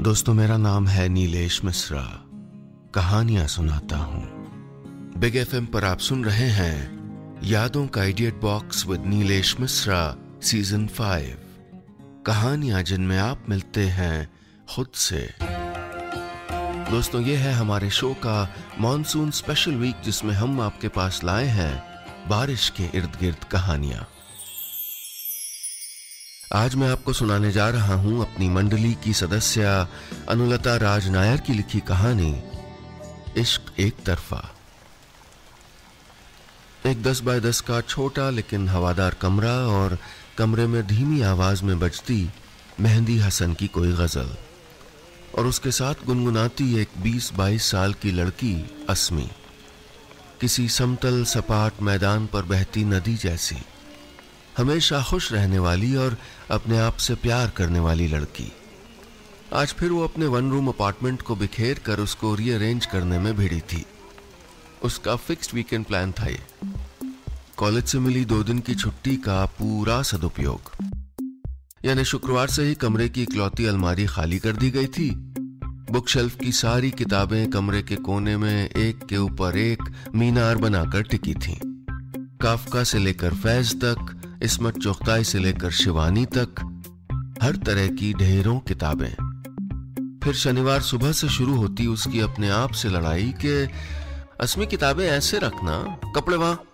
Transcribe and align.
दोस्तों, 0.00 0.34
मेरा 0.34 0.56
नाम 0.56 0.86
है 0.88 1.08
नीलेश 1.08 1.64
मिश्रा। 1.64 2.00
कहानियाँ 2.94 3.46
सुनाता 3.46 3.96
हूँ। 3.96 4.22
बिग 5.16 5.36
एफएम 5.36 5.66
पर 5.66 5.84
आप 5.84 5.98
सुन 5.98 6.24
रहे 6.24 6.48
हैं 6.50 7.40
यादों 7.44 7.86
का 7.86 8.00
idiot 8.00 8.40
box 8.40 8.86
with 8.86 9.04
Nilesh 9.06 9.54
Mishra 9.60 10.16
season 10.42 10.86
five 10.86 11.36
कहानियाँ 12.26 12.82
जिनमें 12.82 13.18
आप 13.18 13.44
मिलते 13.48 13.84
हैं 13.88 14.30
खुद 14.74 14.86
से। 14.94 15.28
दोस्तों, 16.90 17.22
ये 17.22 17.36
है 17.36 17.52
हमारे 17.52 17.90
शो 17.90 18.14
का 18.14 18.54
मॉनसून 18.80 19.30
स्पेशल 19.30 19.74
वीक 19.74 20.00
जिसमें 20.04 20.34
हम 20.34 20.60
आपके 20.60 20.88
पास 20.88 21.20
लाए 21.24 21.46
हैं 21.46 21.74
बारिश 22.28 22.70
के 22.70 22.98
इर्द 22.98 23.18
गिर्द 23.20 23.44
कहानियाँ। 23.44 24.08
आज 26.50 26.74
मैं 26.74 26.88
आपको 26.90 27.12
सुनाने 27.12 27.50
जा 27.52 27.68
रहा 27.70 27.94
हूँ 27.94 28.20
अपनी 28.20 28.48
मंडली 28.48 28.92
की 28.94 29.12
सदस्य 29.12 29.66
अनुलता 30.28 30.76
राज 30.76 31.08
नायर 31.08 31.40
की 31.40 31.52
लिखी 31.52 31.80
कहानी, 31.80 32.42
इश्क 33.36 33.80
एक 33.80 34.02
तरफा। 34.06 34.42
एक 36.86 37.02
दस 37.02 37.20
बाय 37.20 37.40
दस 37.40 37.60
का 37.60 37.80
छोटा 37.80 38.28
लेकिन 38.30 38.68
हवादार 38.68 39.14
कमरा 39.14 39.54
और 39.68 39.98
कमरे 40.38 40.66
में 40.66 40.86
धीमी 40.86 41.22
आवाज़ 41.22 41.64
में 41.64 41.78
बजती 41.78 42.28
मेहंदी 42.80 43.18
हसन 43.18 43.54
की 43.54 43.68
कोई 43.68 43.92
गज़ल, 43.92 44.36
और 45.38 45.46
उसके 45.46 45.70
साथ 45.70 46.06
गुनगुनाती 46.06 46.74
एक 46.78 47.02
बीस 47.02 47.32
बाईस 47.34 47.70
साल 47.70 47.94
की 47.94 48.10
लड़की 48.10 48.54
असमी। 48.88 49.30
किसी 50.40 50.68
समतल 50.68 51.24
सपाट 51.24 51.82
मैदान 51.82 52.26
पर 52.26 52.42
बहती 52.44 52.84
नदी 52.84 53.16
जैसी। 53.16 53.64
हमेशा 54.56 55.02
खुश 55.02 55.32
रहने 55.32 55.58
वाली 55.58 55.96
और 55.96 56.16
अपने 56.50 56.78
आप 56.78 56.96
से 56.96 57.14
प्यार 57.14 57.50
करने 57.50 57.78
वाली 57.78 58.08
लड़की। 58.08 58.52
आज 59.54 59.68
फिर 59.68 59.90
वो 59.90 60.04
अपने 60.04 60.26
वन 60.26 60.50
रूम 60.50 60.68
अपार्टमेंट 60.68 61.22
को 61.22 61.36
बिखेर 61.36 61.78
कर 61.78 62.00
उसको 62.00 62.34
रीअरेंज 62.34 62.86
करने 62.86 63.18
में 63.18 63.36
भिड़ी 63.36 63.60
थी। 63.60 63.86
उसका 64.82 65.16
फिक्स्ड 65.16 65.54
वीकेंड 65.54 65.84
प्लान 65.84 66.12
था 66.12 66.26
ये। 66.26 66.40
कॉलेज 67.56 67.84
से 67.84 67.98
मिली 67.98 68.24
दो 68.24 68.42
दिन 68.42 68.58
की 68.58 68.74
छुट्टी 68.74 69.16
का 69.16 69.44
पूरा 69.46 70.02
सदुपयोग। 70.02 70.60
यानी 71.84 72.04
शुक्रवार 72.04 72.48
से 72.48 72.62
ही 72.62 72.74
कमरे 72.74 73.08
की 73.08 73.22
इकलौती 73.22 73.66
अलमारी 73.66 74.06
खाली 74.06 74.38
कर 74.38 74.52
दी 74.52 74.70
गई 74.70 74.86
थी। 74.86 75.10
बुक 75.90 76.08
शेल्फ 76.08 76.36
की 76.36 76.52
सारी 76.52 76.90
किताबें 76.90 77.50
कमरे 77.50 77.82
के 77.82 77.96
कोने 77.96 78.36
में 78.36 78.70
एक 78.70 79.06
के 79.06 79.16
ऊपर 79.16 79.56
एक 79.56 79.82
मीनार 80.14 80.56
बनाकर 80.56 81.02
टिकी 81.02 81.34
थीं। 81.34 81.56
काफका 82.36 82.84
से 82.84 82.98
लेकर 82.98 83.34
फैज 83.34 83.76
तक 83.76 84.19
इसमत 84.42 84.78
चौकताई 84.78 85.24
से 85.24 85.38
लेकर 85.38 85.70
शिवानी 85.70 86.26
तक 86.26 86.54
हर 87.42 87.56
तरह 87.56 87.88
की 87.88 88.14
ढेरों 88.14 88.58
किताबें। 88.58 89.14
फिर 90.24 90.34
शनिवार 90.34 90.82
सुबह 90.82 91.12
से 91.12 91.28
शुरू 91.28 91.54
होती 91.54 91.86
उसकी 91.86 92.20
अपने 92.20 92.48
आप 92.48 92.72
से 92.72 92.88
लड़ाई 92.88 93.34
के 93.44 93.66
असमी 94.44 94.66
किताबें 94.66 95.06
ऐसे 95.06 95.38
रखना, 95.38 95.98
कपड़े 96.16 96.36
वहाँ, 96.36 96.64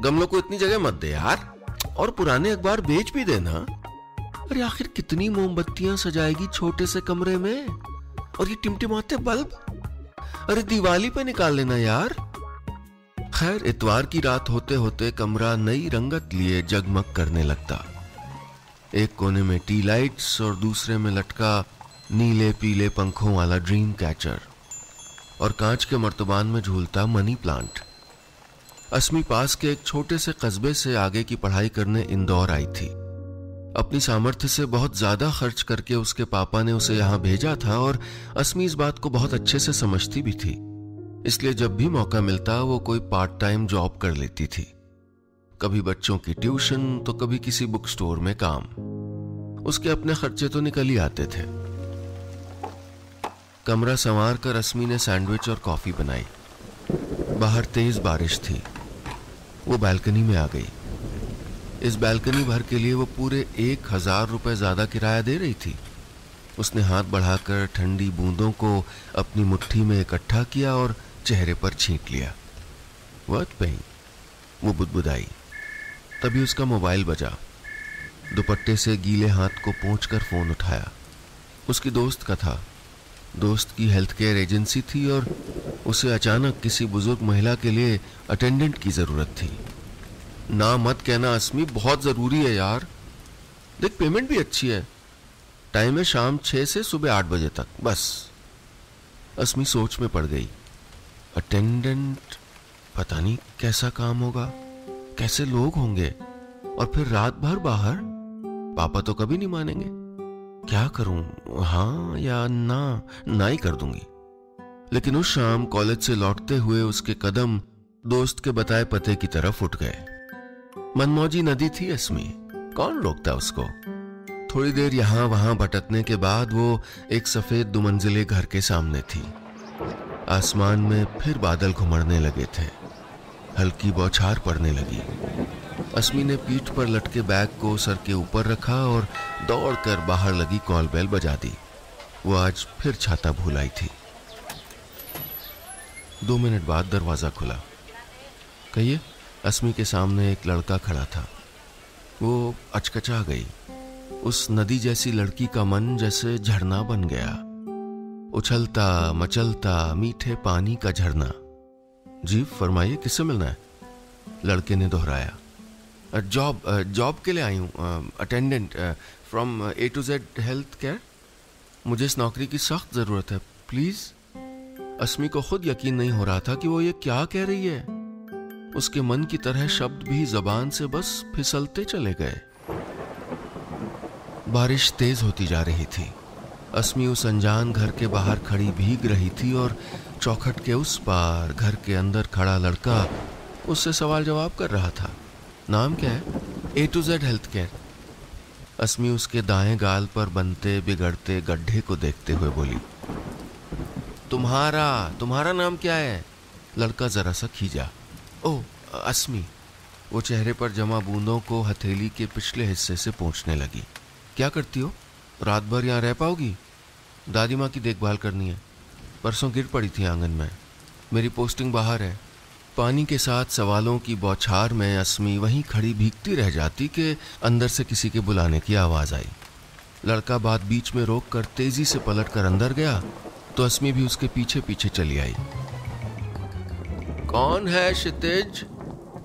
गमलों 0.00 0.26
को 0.26 0.38
इतनी 0.38 0.58
जगह 0.58 0.78
मत 0.78 0.94
दे 0.94 1.10
यार, 1.10 1.54
और 1.96 2.10
पुराने 2.10 2.50
अखबार 2.50 2.80
बेच 2.80 3.12
भी 3.14 3.24
देना। 3.24 3.66
अरे 4.50 4.62
आखिर 4.62 4.86
कितनी 4.86 5.28
मोमबत्तियाँ 5.28 5.96
सजाएगी 5.96 6.46
छोटे 6.46 6.86
से 6.86 7.00
कमरे 7.00 7.36
में? 7.36 7.68
और 8.40 8.48
ये 8.48 8.54
टिमटिमाते 8.54 9.16
बल्ब? 9.16 9.50
अरे 10.50 10.62
दिवाली 10.62 11.10
पे 11.10 11.24
निकाल 11.24 11.56
लेना 11.56 11.76
यार। 11.76 12.31
खैर, 13.34 13.62
इतवार 13.66 14.06
की 14.06 14.20
रात 14.20 14.48
होते 14.50 14.74
होते 14.74 15.10
कमरा 15.10 15.56
नई 15.56 15.88
रंगत 15.88 16.34
लिए 16.34 16.62
जगमग 16.62 17.04
करने 17.16 17.42
लगता। 17.42 17.84
एक 18.94 19.14
कोने 19.16 19.42
में 19.42 19.58
टी 19.58 19.82
लाइट्स 19.82 20.40
और 20.40 20.56
दूसरे 20.56 20.96
में 20.98 21.10
लटका 21.10 21.64
नीले 22.12 22.50
पीले 22.52 22.88
पंखों 22.88 23.34
वाला 23.34 23.58
ड्रीम 23.58 23.92
कैचर। 23.92 24.40
और 25.40 25.52
कांच 25.52 25.84
के 25.84 25.96
मर्तबान 25.96 26.46
में 26.46 26.60
झूलता 26.60 27.06
मनी 27.06 27.34
प्लांट। 27.34 27.78
असमी 28.92 29.22
पास 29.22 29.54
के 29.54 29.70
एक 29.72 29.82
छोटे 29.86 30.18
से 30.18 30.32
कस्बे 30.32 30.74
से 30.74 30.94
आगे 30.96 31.22
की 31.24 31.36
पढ़ाई 31.36 31.68
करने 31.68 32.02
इंदौर 32.02 32.50
आई 32.50 32.66
थी। 32.66 32.88
अपनी 33.76 34.00
सामर्थ्य 34.00 34.48
से 34.48 34.66
बहुत 34.66 34.98
ज़्यादा 34.98 35.30
खर्च 35.30 35.62
करके 35.62 35.94
उसके 35.94 36.24
पापा 36.24 36.62
ने 36.62 36.72
उसे 36.72 36.94
यहाँ 36.94 37.20
भेजा 37.20 37.56
था 37.56 37.78
और 37.78 38.00
असमी 38.36 38.64
इस 38.64 38.74
बात 38.74 38.98
को 38.98 39.10
बहुत 39.10 39.34
अच्छे 39.34 39.58
से 39.58 39.72
समझती 39.72 40.22
भी 40.22 40.32
थी। 40.32 40.71
इसलिए 41.26 41.54
जब 41.54 41.76
भी 41.76 41.88
मौका 41.88 42.20
मिलता, 42.20 42.60
वो 42.60 42.78
कोई 42.78 42.98
पार्ट 43.10 43.38
टाइम 43.40 43.66
जॉब 43.66 43.96
कर 44.02 44.12
लेती 44.12 44.46
थी। 44.46 44.66
कभी 45.52 45.80
बच्चों 45.80 46.16
की 46.18 46.32
ट्यूशन 46.34 46.98
तो 46.98 47.12
कभी 47.12 47.38
किसी 47.38 47.66
बुक 47.66 47.88
स्टोर 47.88 48.18
में 48.18 48.34
काम। 48.36 48.64
उसके 49.66 49.88
अपने 49.88 50.14
खर्चे 50.14 50.48
तो 50.48 50.60
निकल 50.60 50.86
ही 50.86 50.96
आते 50.96 51.26
थे। 51.26 51.44
कमरा 53.66 53.94
संवार 53.96 54.36
कर 54.36 54.54
रश्मि 54.54 54.86
ने 54.86 54.98
सैंडविच 54.98 55.48
और 55.48 55.58
कॉफ़ी 55.58 55.92
बनाई। 55.92 56.24
बाहर 57.38 57.64
तेज 57.64 57.98
बारिश 57.98 58.38
थी। 58.38 58.60
वो 59.68 59.78
बालकनी 59.78 60.22
में 60.22 60.36
आ 60.36 60.46
गई। 60.46 60.66
इस 61.82 61.96
बालकनी 61.96 62.44
भर 62.44 62.62
के 62.62 62.78
लिए 62.78 62.94
वो 62.94 63.04
पूरे 63.16 63.46
एक 63.60 63.92
हज़ार 63.92 64.28
रुपए 64.28 64.54
ज़्यादा 64.54 64.84
किराया 64.86 65.22
दे 65.22 65.36
रही 65.38 65.54
थी। 65.56 65.74
उसने 66.58 66.82
हाथ 66.82 67.04
बढ़ाकर 67.04 67.66
ठंडी 67.66 68.08
बूंदों 68.10 68.50
को 68.52 68.84
अपनी 69.16 69.44
मुट्ठी 69.44 69.80
में 69.80 70.00
इकट्ठा 70.00 70.42
किया 70.42 70.74
और 70.74 70.94
चेहरे 71.22 71.54
पर 71.54 71.72
छींट 71.72 72.10
लिया। 72.10 72.34
वर्थ 73.28 73.48
पेइंग, 73.60 73.78
वो 74.64 74.72
बुदबुदाई। 74.72 75.28
तभी 76.22 76.42
उसका 76.42 76.64
मोबाइल 76.64 77.04
बजा। 77.04 77.36
दुपट्टे 78.34 78.76
से 78.76 78.96
गीले 78.96 79.26
हाथ 79.26 79.48
को 79.48 79.72
पहुँच 79.72 80.06
फ़ोन 80.06 80.50
उठाया। 80.50 80.90
उसकी 81.68 81.90
दोस्त 81.90 82.22
का 82.22 82.34
था। 82.34 82.64
दोस्त 83.36 83.76
की 83.76 83.88
हेल्थ 83.88 84.12
केयर 84.12 84.36
एजेंसी 84.36 84.80
थी 84.80 85.10
और 85.10 85.26
उसे 85.86 86.12
अचानक 86.12 86.60
किसी 86.62 86.86
बुज़ुर्ग 86.86 87.22
महिला 87.22 87.54
के 87.54 87.70
लिए 87.70 88.00
अटेंडेंट 88.30 88.78
की 88.78 88.90
ज़रूरत 88.90 89.26
थी। 89.26 89.58
ना 90.50 90.76
मत 90.76 91.02
कहना, 91.06 91.34
असमी, 91.34 91.64
बहुत 91.64 92.02
ज़रूरी 92.02 92.38
है 92.38 92.54
यार। 92.54 92.86
देख 93.80 93.96
पेमेंट 93.98 94.28
भी 94.28 94.36
अच्छी 94.36 94.68
है। 94.68 94.88
टाइम 95.72 95.98
है 95.98 96.04
शाम 96.04 96.38
छह 96.38 96.64
से 96.64 96.82
सुबह 96.82 97.14
आठ 97.14 97.24
बजे 97.24 97.48
तक, 97.48 97.66
बस। 97.82 98.30
असमी 99.38 99.64
सोच 99.64 100.00
में 100.00 100.08
पड़ 100.08 100.26
गई। 100.26 100.48
अटेंडेंट 101.36 102.18
पता 102.98 103.20
नहीं 103.20 103.36
कैसा 103.60 103.88
काम 103.90 104.18
होगा, 104.18 104.52
कैसे 105.18 105.44
लोग 105.44 105.74
होंगे, 105.74 106.14
और 106.78 106.92
फिर 106.94 107.06
रात 107.06 107.38
भर 107.38 107.56
बाहर? 107.56 107.98
पापा 108.76 109.00
तो 109.00 109.14
कभी 109.14 109.38
नहीं 109.38 109.48
मानेंगे। 109.48 109.86
क्या 110.68 110.88
करूँ? 110.88 111.36
हाँ 111.64 112.18
या 112.18 112.46
ना 112.46 113.02
ना 113.28 113.46
ही 113.46 113.56
कर 113.56 113.76
दूँगी। 113.76 114.02
लेकिन 114.94 115.16
उस 115.16 115.34
शाम 115.34 115.64
कॉलेज 115.64 116.00
से 116.00 116.14
लौटते 116.14 116.56
हुए 116.56 116.80
उसके 116.80 117.14
कदम 117.22 117.60
दोस्त 118.06 118.40
के 118.40 118.50
बताए 118.50 118.84
पते 118.84 119.14
की 119.14 119.26
तरफ़ 119.26 119.64
उठ 119.64 119.76
गए। 119.76 120.04
मनमौजी 120.96 121.42
नदी 121.42 121.68
थी 121.68 121.90
असमी। 121.90 122.32
कौन 122.54 123.00
रोकता 123.00 123.34
उसको? 123.34 123.64
थोड़ी 124.54 124.72
देर 124.72 124.94
यहाँ 124.94 125.26
वहाँ 125.26 125.56
भटकने 125.56 126.02
के 126.02 126.16
बाद 126.16 126.52
वो 126.52 126.80
एक 127.12 127.26
सफ़ेद 127.26 127.66
दुमंजिले 127.66 128.24
घर 128.24 128.44
के 128.44 128.60
सामने 128.60 129.02
थी। 129.02 129.22
आसमान 130.28 130.80
में 130.80 131.06
फिर 131.20 131.38
बादल 131.38 131.72
घुमड़ने 131.72 132.20
लगे 132.20 132.44
थे। 132.44 132.66
हल्की 133.58 133.90
बौछार 133.90 134.38
पड़ने 134.38 134.72
लगी। 134.72 135.02
असमी 135.96 136.24
ने 136.24 136.36
पीठ 136.36 136.68
पर 136.68 136.86
लटके 136.86 137.22
बैग 137.22 137.48
को 137.48 137.76
सर 137.76 137.94
के 137.94 138.12
ऊपर 138.12 138.46
रखा 138.46 138.74
और 138.74 139.08
दौड़कर 139.48 139.96
बाहर 139.96 140.34
लगी 140.34 140.58
कॉल 140.58 140.86
बेल 140.86 141.06
बजा 141.06 141.34
दी। 141.34 141.52
वो 142.26 142.36
आज 142.36 142.66
फिर 142.80 142.94
छाता 142.94 143.32
भूल 143.32 143.56
आई 143.56 143.68
थी। 143.68 143.90
दो 146.24 146.38
मिनट 146.38 146.62
बाद 146.62 146.86
दरवाज़ा 146.86 147.30
खुला। 147.30 147.60
कहिए 148.74 149.00
असमी 149.44 149.72
के 149.72 149.84
सामने 149.84 150.32
एक 150.32 150.46
लड़का 150.46 150.76
खड़ा 150.76 151.04
था। 151.04 151.28
वो 152.22 152.54
अचकचा 152.74 153.22
गई। 153.22 153.46
उस 154.22 154.46
नदी 154.50 154.78
जैसी 154.78 155.12
लड़की 155.12 155.46
का 155.46 155.64
मन 155.64 155.96
जैसे 155.96 156.38
झरना 156.38 156.82
बन 156.82 157.04
गया। 157.04 157.51
उछलता, 158.32 159.12
मचलता, 159.12 159.94
मीठे 159.94 160.34
पानी 160.34 160.76
का 160.76 160.90
झरना। 160.90 161.32
जी 162.24 162.42
फरमाइए, 162.44 162.96
किससे 162.96 163.22
मिलना 163.22 163.44
है? 163.44 163.56
लड़के 164.44 164.76
ने 164.76 164.88
दोहराया। 164.88 165.36
जॉब 166.20 166.60
जॉब 166.88 167.18
के 167.24 167.32
लिए 167.32 167.42
आई 167.42 167.56
हूँ। 167.56 168.10
Attendant 168.20 168.74
from 169.30 169.70
A 169.70 169.88
to 169.88 170.02
Z 170.02 170.24
health 170.38 170.74
care 170.80 171.00
मुझे 171.86 172.04
इस 172.04 172.18
नौकरी 172.18 172.46
की 172.46 172.58
सख्त 172.58 172.94
ज़रूरत 172.94 173.30
है। 173.30 173.38
प्लीज़। 173.38 174.00
असमी 175.00 175.28
को 175.28 175.42
खुद 175.42 175.66
यकीन 175.66 175.94
नहीं 175.94 176.10
हो 176.10 176.24
रहा 176.24 176.40
था 176.40 176.54
कि 176.54 176.68
वो 176.68 176.80
ये 176.80 176.92
क्या 176.92 177.24
कह 177.24 177.44
रही 177.44 177.66
है। 177.66 177.80
उसके 178.76 179.00
मन 179.00 179.24
की 179.24 179.38
तरह 179.38 179.68
शब्द 179.68 180.08
भी 180.08 180.24
जबान 180.26 180.70
से 180.70 180.86
बस 180.86 181.24
फिसलते 181.34 181.84
चले 181.84 182.12
गए। 182.12 182.40
बारिश 184.48 184.92
तेज 184.92 185.22
होती 185.22 185.46
जा 185.46 185.62
रही 185.62 185.84
थी। 185.84 186.10
असमी 186.74 187.06
उस 187.06 187.24
अनजान 187.26 187.72
घर 187.72 187.90
के 187.90 188.06
बाहर 188.06 188.38
खड़ी 188.38 188.70
भीग 188.72 189.04
रही 189.06 189.28
थी 189.40 189.52
और 189.54 189.76
चौखट 190.22 190.60
के 190.64 190.72
उस 190.74 190.96
पार 190.98 191.52
घर 191.52 191.74
के 191.86 191.94
अंदर 191.94 192.26
खड़ा 192.26 192.56
लड़का 192.58 193.06
उससे 193.68 193.92
सवाल 193.92 194.24
जवाब 194.24 194.52
कर 194.58 194.70
रहा 194.70 194.90
था। 194.90 195.10
नाम 195.70 195.94
क्या 195.94 196.10
है? 196.10 196.22
A 196.76 196.86
to 196.86 197.02
Z 197.02 197.24
health 197.24 197.50
care 197.52 197.70
Asmi 198.80 199.10
उसके 199.10 199.42
दाएँ 199.42 199.76
गाल 199.76 200.06
पर 200.14 200.28
बनते 200.30 200.80
बिगड़ते 200.80 201.40
गड्ढे 201.40 201.80
को 201.80 201.96
देखते 201.96 202.32
हुए 202.32 202.50
बोली, 202.50 202.78
तुम्हारा 204.30 204.88
तुम्हारा 205.20 205.52
नाम 205.52 205.76
क्या 205.76 205.94
है? 205.94 206.24
लड़का 206.78 207.08
जरा 207.10 207.32
सा 207.32 207.46
खींचा 207.46 207.88
ओ 208.44 208.58
अस्मी। 208.94 209.44
वो 210.12 210.20
चेहरे 210.20 210.52
पर 210.52 210.72
जमा 210.72 210.98
बूंदों 211.00 211.38
को 211.40 211.60
हथेली 211.62 212.08
के 212.08 212.26
पिछले 212.26 212.64
हिस्से 212.66 212.96
से 212.96 213.10
पहुँचने 213.12 213.54
लगी, 213.56 213.82
क्या 214.36 214.48
करती 214.48 214.80
हो? 214.80 214.92
रात 215.42 215.62
भर 215.62 215.84
यहाँ 215.84 216.00
रह 216.00 216.12
पाओगी? 216.12 216.54
दादी 217.30 217.56
माँ 217.56 217.68
की 217.68 217.80
देखभाल 217.80 218.16
करनी 218.16 218.48
है। 218.48 218.60
परसों 219.24 219.52
गिर 219.52 219.66
पड़ी 219.66 219.88
थी 219.88 220.04
आँगन 220.04 220.30
में। 220.30 220.50
मेरी 221.12 221.28
पोस्टिंग 221.28 221.72
बाहर 221.72 222.02
है। 222.02 222.18
पानी 222.76 223.04
के 223.04 223.18
साथ 223.18 223.44
सवालों 223.44 223.98
की 223.98 224.14
बौछार 224.14 224.72
में 224.72 224.96
अस्मी 224.96 225.36
वहीं 225.38 225.62
खड़ी 225.62 225.92
भीगती 225.94 226.34
रह 226.34 226.50
जाती 226.50 226.88
कि 226.88 227.16
अंदर 227.42 227.68
से 227.68 227.84
किसी 227.84 228.10
के 228.10 228.20
बुलाने 228.20 228.60
की 228.60 228.74
आवाज़ 228.74 229.14
आई। 229.14 229.28
लड़का 230.06 230.38
बात 230.38 230.64
बीच 230.64 230.94
में 230.94 231.04
रोक 231.04 231.28
कर 231.28 231.44
तेज़ी 231.56 231.84
से 231.84 231.98
पलट 231.98 232.28
कर 232.28 232.44
अंदर 232.44 232.72
गया 232.72 233.02
तो 233.56 233.64
अस्मी 233.64 233.92
भी 233.92 234.06
उसके 234.06 234.28
पीछे 234.28 234.60
पीछे 234.60 234.88
चली 234.88 235.18
आई। 235.18 235.34
कौन 237.26 237.68
है 237.68 237.92
क्षितिज? 237.92 238.64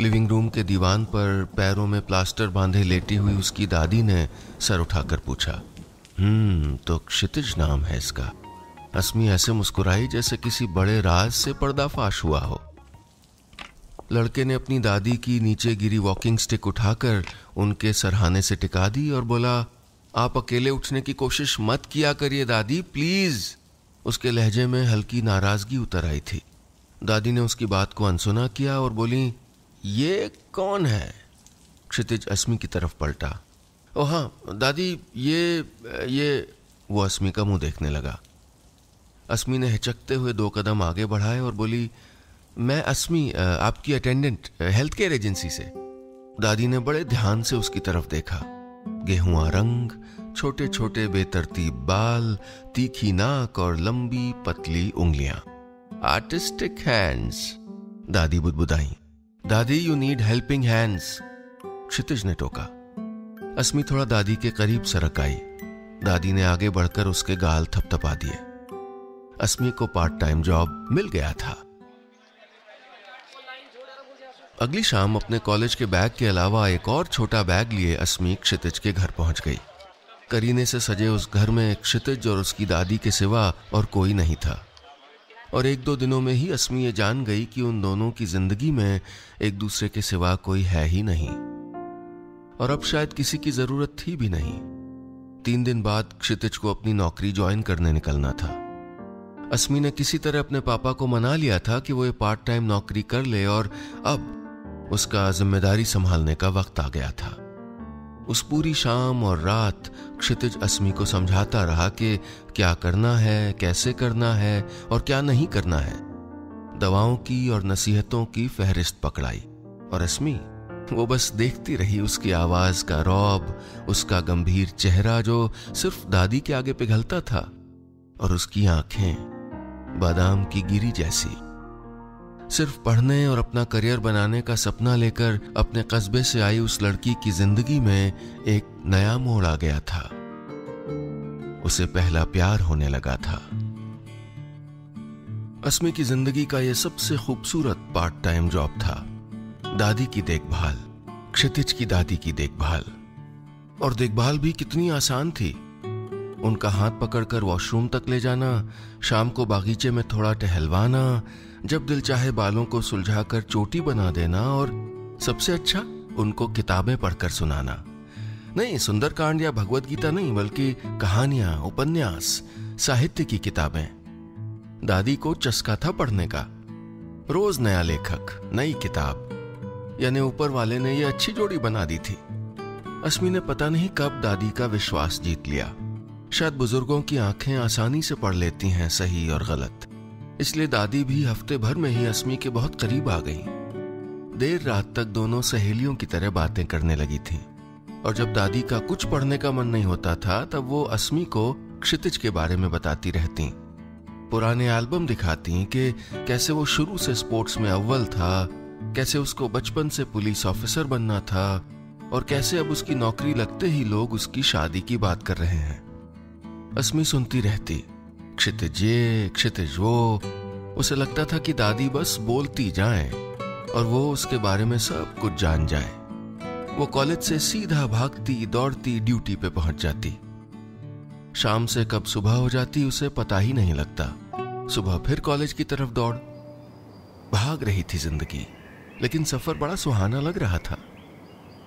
लिविंग 0.02 0.28
रूम 0.30 0.50
के 0.50 0.64
दीवान 0.64 1.06
पर 1.06 1.44
पैरों 1.58 1.88
में 1.88 2.02
प्लास्टर 2.02 2.48
बांधे 2.48 2.84
लेटी 2.84 3.16
हुई 3.16 3.34
उसकी 3.34 3.68
दादी 3.68 4.02
ने 4.02 4.28
सर 4.60 4.80
उठाकर 4.80 5.18
पूछा। 5.18 5.62
हम्म 6.20 6.78
तो 6.78 6.98
क्षितिज 6.98 7.54
नाम 7.58 7.84
है 7.84 7.98
इसका। 7.98 8.32
अस्मी 8.96 9.30
ऐसे 9.30 9.52
मुस्कुराई 9.52 10.08
जैसे 10.08 10.38
किसी 10.38 10.66
बड़े 10.68 11.02
राज 11.02 11.32
से 11.32 11.54
पर्दाफाश 11.54 12.24
हुआ 12.24 12.40
हो। 12.40 12.62
लड़के 14.12 14.46
ने 14.46 14.54
अपनी 14.54 14.80
दादी 14.80 15.18
की 15.18 15.40
नीचे 15.40 15.76
गिरी 15.76 15.98
वॉकिंग 15.98 16.38
स्टिक 16.38 16.68
उठाकर 16.68 17.26
उनके 17.58 17.94
सरहाने 17.94 18.42
से 18.42 18.56
टिका 18.56 18.90
दी 18.90 19.12
और 19.12 19.22
बोला, 19.22 19.66
आप 20.16 20.38
अकेले 20.38 20.70
उठने 20.70 21.02
की 21.02 21.14
कोशिश 21.14 21.58
मत 21.60 21.86
किया 21.86 22.14
करिए 22.14 22.46
दादी, 22.46 22.82
प्लीज़। 22.82 23.56
उसके 24.06 24.32
लहजे 24.32 24.68
में 24.68 24.86
हल्की 24.86 25.22
नाराज़गी 25.22 25.78
उतर 25.78 26.06
आई 26.06 26.20
थी। 26.20 26.42
दादी 27.04 27.32
ने 27.32 27.42
उसकी 27.42 27.66
बात 27.66 27.94
को 27.94 28.04
अनसुना 28.04 28.48
किया 28.48 28.80
और 28.80 28.90
बोली, 28.90 29.34
ये 29.86 30.32
कौन 30.54 30.86
है? 30.86 31.14
क्षितिज 31.90 32.28
अस्मी 32.28 32.58
की 32.58 32.68
तरफ़ 32.68 32.94
पलटा। 33.00 33.40
ओ 33.98 34.04
हाँ 34.04 34.42
दादी, 34.54 35.00
ये 35.16 35.66
ये, 36.08 36.54
वो 36.92 37.02
अस्मी 37.02 37.32
का 37.32 37.44
मुँह 37.44 37.60
देखने 37.60 37.90
लगा। 37.90 38.20
अस्मी 39.30 39.58
ने 39.58 39.68
हिचकते 39.68 40.16
हुए 40.16 40.34
दो 40.34 40.50
कदम 40.50 40.82
आगे 40.82 41.06
बढ़ाए 41.06 41.40
और 41.40 41.52
बोली, 41.52 41.90
मैं 42.58 42.82
अस्मी 42.84 43.32
आपकी 43.32 43.94
अटेंडेंट, 43.94 44.50
हेल्थ 44.62 44.94
केयर 44.94 45.14
एजेंसी 45.14 45.50
से। 45.50 45.72
दादी 46.42 46.68
ने 46.68 46.80
बड़े 46.80 47.04
ध्यान 47.06 47.44
से 47.44 47.56
उसकी 47.56 47.80
तरफ़ 47.80 48.08
देखा। 48.08 48.42
गेहुआ 49.08 49.50
रंग 49.50 49.92
छोटे 50.38 50.68
छोटे 50.68 51.08
बेतरतीब 51.08 51.74
बाल, 51.74 52.38
तीखी 52.76 53.12
नाक 53.12 53.60
और 53.60 53.78
लंबी 53.78 54.34
पतली 54.46 54.90
उंगलियाँ। 54.92 55.44
Artistic 56.04 56.80
hands. 56.80 57.56
दादी 58.10 58.40
बुदबुदाई। 58.40 58.96
दादी, 59.48 59.80
you 59.80 59.96
need 59.96 60.22
helping 60.22 60.64
hands. 60.64 61.20
Kshitij 61.66 62.26
ने 62.26 62.34
टोका। 62.34 62.70
अस्मी 63.58 63.84
थोड़ा 63.84 64.06
दादी 64.06 64.36
के 64.36 64.50
करीब 64.52 64.84
सरक 64.84 65.20
आई। 65.20 65.36
दादी 66.04 66.34
ने 66.34 66.44
आगे 66.44 66.70
बढ़कर 66.70 67.08
उसके 67.08 67.36
गाल 67.36 67.66
थपथपा 67.66 68.14
दिए। 68.14 68.36
अस्मी 69.42 69.72
को 69.72 69.88
पार्ट 69.88 70.20
टाइम 70.20 70.42
जॉब 70.42 70.88
मिल 70.92 71.10
गया 71.10 71.34
था। 71.34 71.56
अगली 74.62 74.84
शाम 74.84 75.16
अपने 75.16 75.40
कॉलेज 75.40 75.76
के 75.76 75.86
बैग 75.86 76.12
के 76.20 76.28
अलावा 76.28 76.68
एक 76.68 76.90
और 76.90 77.08
छोटा 77.08 77.44
बैग 77.44 77.74
लिए 77.74 77.96
अस्मी 77.96 78.36
क्षितिज 78.36 78.80
के 78.80 78.92
घर 78.92 79.12
पहुँच 79.12 79.42
गई। 79.46 79.60
करीने 80.32 80.66
से 80.66 80.80
सजे 80.80 81.08
उस 81.08 81.30
घर 81.34 81.50
में 81.50 81.76
क्षितिज 81.76 82.28
और 82.28 82.38
उसकी 82.38 82.66
दादी 82.66 82.98
के 82.98 83.12
सिवा 83.12 83.54
और 83.74 83.86
कोई 83.86 84.14
नहीं 84.14 84.36
था। 84.36 84.66
और 85.54 85.66
एक 85.66 85.84
दो 85.84 85.96
दिनों 85.96 86.22
में 86.22 86.34
ही 86.34 86.52
अस्मी 86.52 86.86
ये 86.86 86.92
जान 86.92 87.26
गई 87.26 87.46
कि 87.46 87.62
उन 87.62 87.82
दोनों 87.82 88.12
की 88.12 88.26
ज़िंदगी 88.26 88.72
में 88.72 89.02
एक 89.42 89.58
दूसरे 89.58 89.90
के 89.90 90.02
सिवा 90.02 90.36
कोई 90.36 90.62
है 90.62 90.88
ही 90.88 91.04
नहीं। 91.04 91.57
और 92.60 92.72
अब 92.72 92.82
शायद 92.82 93.14
किसी 93.14 93.38
की 93.38 93.52
ज़रूरत 93.52 93.96
थी 94.00 94.16
भी 94.16 94.30
नहीं। 94.30 94.54
तीन 95.46 95.64
दिन 95.64 95.82
बाद 95.84 96.14
क्षितिज 96.22 96.58
को 96.58 96.72
अपनी 96.72 96.94
नौकरी 96.94 97.32
ज्वाइन 97.32 97.62
करने 97.62 97.92
निकलना 97.92 98.32
था। 98.32 98.48
अस्मी 99.54 99.80
ने 99.80 99.92
किसी 99.92 100.18
तरह 100.18 100.40
अपने 100.40 100.60
पापा 100.60 100.92
को 100.92 101.08
मना 101.08 101.36
लिया 101.36 101.60
था 101.60 101.80
कि 101.80 101.94
वो 101.94 102.06
ये 102.06 102.12
पार्ट 102.12 102.40
टाइम 102.46 102.64
नौकरी 102.64 103.02
कर 103.02 103.24
ले 103.24 103.46
और 103.46 103.70
अब 104.06 104.90
उसका 104.92 105.30
ज़िम्मेदारी 105.32 105.86
संभालने 105.86 106.36
का 106.36 106.50
वक्त 106.50 106.80
आ 106.80 106.88
गया 106.90 107.12
था। 107.12 107.36
उस 108.30 108.42
पूरी 108.42 108.74
शाम 108.74 109.24
और 109.24 109.40
रात 109.40 109.92
क्षितिज 110.20 110.58
अस्मी 110.64 110.92
को 110.92 111.06
समझाता 111.06 111.64
रहा 111.64 111.88
कि 111.90 112.18
क्या 112.56 112.74
करना 112.74 113.16
है, 113.18 113.54
कैसे 113.54 113.94
करना 113.94 114.34
है 114.34 114.68
और 114.92 115.00
क्या 115.00 115.22
नहीं 115.22 115.48
करना 115.48 115.78
है। 115.78 115.96
दवाओं 116.80 117.16
की 117.18 117.50
और 117.50 117.64
नसीहतों 117.64 118.26
की 118.26 118.48
फहरिस्त 118.48 119.00
पकड़ाई 119.04 119.44
और 119.94 120.02
अस्मी 120.02 120.34
वो 120.94 121.08
बस 121.08 121.32
देखती 121.36 121.76
रही 121.76 122.00
उसकी 122.00 122.32
आवाज़ 122.32 122.86
का 122.86 123.02
रौब, 123.02 123.62
उसका 123.90 124.20
गंभीर 124.22 124.68
चेहरा 124.70 125.22
जो 125.22 125.52
सिर्फ़ 125.74 126.08
दादी 126.08 126.40
के 126.40 126.54
आगे 126.54 126.74
पिघलता 126.74 127.22
था 127.22 127.52
और 128.22 128.34
उसकी 128.34 128.66
आँखें 128.66 129.16
बादाम 130.00 130.44
की 130.46 130.62
गिरी 130.62 130.92
जैसी। 130.92 131.38
सिर्फ़ 132.56 132.80
पढ़ने 132.80 133.28
और 133.28 133.40
अपना 133.40 133.64
करियर 133.64 134.00
बनाने 134.00 134.42
का 134.42 134.56
सपना 134.56 134.96
लेकर 134.96 135.40
अपने 135.58 135.84
कस्बे 135.84 136.24
से 136.24 136.42
आई 136.42 136.60
उस 136.60 136.82
लड़की 136.82 137.14
की 137.14 137.32
ज़िंदगी 137.32 137.80
में 137.80 138.14
एक 138.48 138.84
नया 138.86 139.18
मोड़ 139.18 139.46
आ 139.46 139.56
गया 139.56 139.80
था। 139.80 140.10
उसे 141.66 141.86
पहला 141.86 142.24
प्यार 142.24 142.60
होने 142.60 142.88
लगा 142.88 143.16
था। 143.16 143.42
अस्मी 145.66 145.92
की 145.92 146.04
ज़िंदगी 146.04 146.46
का 146.46 146.60
यह 146.60 146.74
सबसे 146.74 147.18
खूबसूरत 147.18 147.78
पार्ट 147.96 148.14
टाइम 148.24 148.50
जॉब 148.50 148.70
था। 148.70 149.06
दादी 149.78 150.06
की 150.06 150.22
देखभाल, 150.22 150.76
क्षितिज 151.34 151.74
की 151.74 151.86
दादी 151.86 152.18
की 152.18 152.32
देखभाल। 152.32 152.84
और 153.82 153.94
देखभाल 153.94 154.40
भी 154.40 154.52
कितनी 154.52 154.90
आसान 154.90 155.32
थी। 155.32 155.54
उनका 156.44 156.70
हाथ 156.70 156.92
पकड़कर 156.92 157.44
वॉशरूम 157.44 157.88
तक 157.88 158.04
ले 158.10 158.20
जाना, 158.20 158.70
शाम 159.02 159.30
को 159.30 159.46
बागीचे 159.46 159.92
में 159.92 160.04
थोड़ा 160.08 160.34
टहलवाना, 160.34 161.22
जब 161.66 161.86
दिल 161.86 162.02
चाहे 162.02 162.32
बालों 162.32 162.66
को 162.66 162.82
सुलझाकर 162.82 163.42
चोटी 163.42 163.82
बना 163.82 164.12
देना 164.12 164.42
और 164.42 164.68
सबसे 165.22 165.52
अच्छा 165.52 165.80
उनको 166.18 166.48
किताबें 166.48 166.98
पढ़कर 166.98 167.30
सुनाना। 167.30 167.84
नहीं 168.58 168.78
सुंदरकांड 168.78 169.42
या 169.42 169.52
भगवत 169.52 169.88
गीता 169.88 170.12
नहीं, 170.12 170.36
बल्कि 170.36 170.74
कहानियाँ, 171.02 171.62
उपन्यास, 171.62 172.44
साहित्य 172.60 173.26
की 173.26 173.38
किताबें। 173.38 173.88
दादी 174.84 175.16
को 175.16 175.34
चस्का 175.34 175.76
था 175.76 175.92
पढ़ने 175.92 176.28
का। 176.28 176.46
रोज 177.34 177.60
नया 177.60 177.82
लेखक, 177.82 178.52
नई 178.54 178.74
किताब 178.74 179.27
यानी 180.02 180.20
ऊपर 180.20 180.50
वाले 180.50 180.80
ने 180.80 181.00
यह 181.00 181.08
अच्छी 181.08 181.32
जोड़ी 181.32 181.58
बना 181.58 181.86
दी 181.86 181.98
थी। 181.98 182.18
अस्मी 183.06 183.30
ने 183.30 183.40
पता 183.40 183.70
नहीं 183.70 183.90
कब 183.90 184.22
दादी 184.22 184.50
का 184.50 184.66
विश्वास 184.66 185.22
जीत 185.24 185.48
लिया। 185.48 185.76
शायद 186.34 186.54
बुज़ुर्गों 186.54 187.02
की 187.02 187.18
आँखें 187.18 187.58
आसानी 187.58 188.02
से 188.02 188.16
पढ़ 188.16 188.36
लेती 188.36 188.70
हैं 188.70 188.90
सही 188.90 189.30
और 189.30 189.44
गलत। 189.44 189.88
इसलिए 190.42 190.68
दादी 190.68 191.04
भी 191.04 191.24
हफ़्ते 191.24 191.58
भर 191.58 191.76
में 191.76 191.90
ही 191.90 192.06
अस्मी 192.06 192.38
के 192.38 192.50
बहुत 192.50 192.82
करीब 192.82 193.10
आ 193.10 193.20
गई। 193.20 193.44
देर 194.38 194.62
रात 194.62 194.94
तक 194.96 195.04
दोनों 195.04 195.42
सहेलियों 195.42 195.96
की 195.96 196.06
तरह 196.06 196.30
बातें 196.30 196.66
करने 196.66 196.96
लगी 196.96 197.18
थीं। 197.18 197.40
और 198.06 198.14
जब 198.14 198.34
दादी 198.34 198.62
का 198.62 198.80
कुछ 198.80 199.06
पढ़ने 199.06 199.38
का 199.38 199.52
मन 199.52 199.68
नहीं 199.68 199.84
होता 199.84 200.16
था, 200.16 200.46
तब 200.46 200.70
वो 200.70 200.84
अस्मी 200.84 201.26
को 201.26 201.54
क्षितिज 201.82 202.18
के 202.18 202.30
बारे 202.30 202.56
में 202.56 202.72
बताती 202.72 203.12
रहती। 203.12 203.54
पुराने 204.32 204.68
एल्बम 204.70 205.08
दिखाती 205.08 205.66
कि 205.66 205.92
कैसे 206.16 206.54
वो 206.54 206.66
शुरू 206.66 206.98
से 206.98 207.16
स्पोर्ट्स 207.16 207.58
में 207.58 207.70
अव्वल 207.70 208.06
था 208.06 208.50
कैसे 208.98 209.18
उसको 209.18 209.50
बचपन 209.50 209.90
से 209.90 210.04
पुलिस 210.04 210.46
ऑफिसर 210.46 210.84
बनना 210.84 211.20
था 211.20 211.66
और 212.14 212.24
कैसे 212.24 212.58
अब 212.58 212.70
उसकी 212.70 212.96
नौकरी 212.96 213.34
लगते 213.34 213.68
ही 213.68 213.84
लोग 213.84 214.14
उसकी 214.14 214.44
शादी 214.44 214.82
की 214.82 214.98
बात 214.98 215.24
कर 215.24 215.38
रहे 215.38 215.58
हैं। 215.58 216.76
अस्मी 216.78 217.04
सुनती 217.04 217.42
रहती, 217.42 217.76
क्षितिज 218.38 218.84
ये 218.84 219.30
क्षितिज 219.36 219.78
वो। 219.78 220.22
उसे 220.78 220.96
लगता 220.96 221.26
था 221.26 221.38
कि 221.38 221.54
दादी 221.54 221.90
बस 221.90 222.18
बोलती 222.22 222.72
जाए 222.72 223.12
और 223.76 223.86
वो 223.86 224.12
उसके 224.12 224.38
बारे 224.38 224.66
में 224.66 224.78
सब 224.78 225.20
कुछ 225.20 225.34
जान 225.34 225.68
जाए। 225.68 225.92
वो 226.78 226.86
कॉलेज 226.86 227.20
से 227.20 227.40
सीधा 227.40 227.88
भागती, 227.88 228.46
दौड़ती, 228.46 229.00
ड्यूटी 229.00 229.36
पे 229.36 229.50
पहुँच 229.50 229.82
जाती। 229.82 230.18
शाम 231.36 231.66
से 231.66 231.86
कब 231.86 232.04
सुबह 232.04 232.32
हो 232.32 232.50
जाती 232.50 232.86
उसे 232.86 233.10
पता 233.10 233.40
ही 233.40 233.54
नहीं 233.54 233.74
लगता। 233.74 234.14
सुबह 234.68 234.98
फिर 234.98 235.20
कॉलेज 235.20 235.54
की 235.54 235.64
तरफ़ 235.64 235.90
दौड़। 235.90 236.16
भाग 237.34 237.64
रही 237.64 237.84
थी 237.84 237.98
ज़िंदगी। 237.98 238.48
लेकिन 239.02 239.24
सफ़र 239.24 239.54
बड़ा 239.54 239.76
सुहाना 239.76 240.20
लग 240.22 240.38
रहा 240.38 240.58
था। 240.58 240.78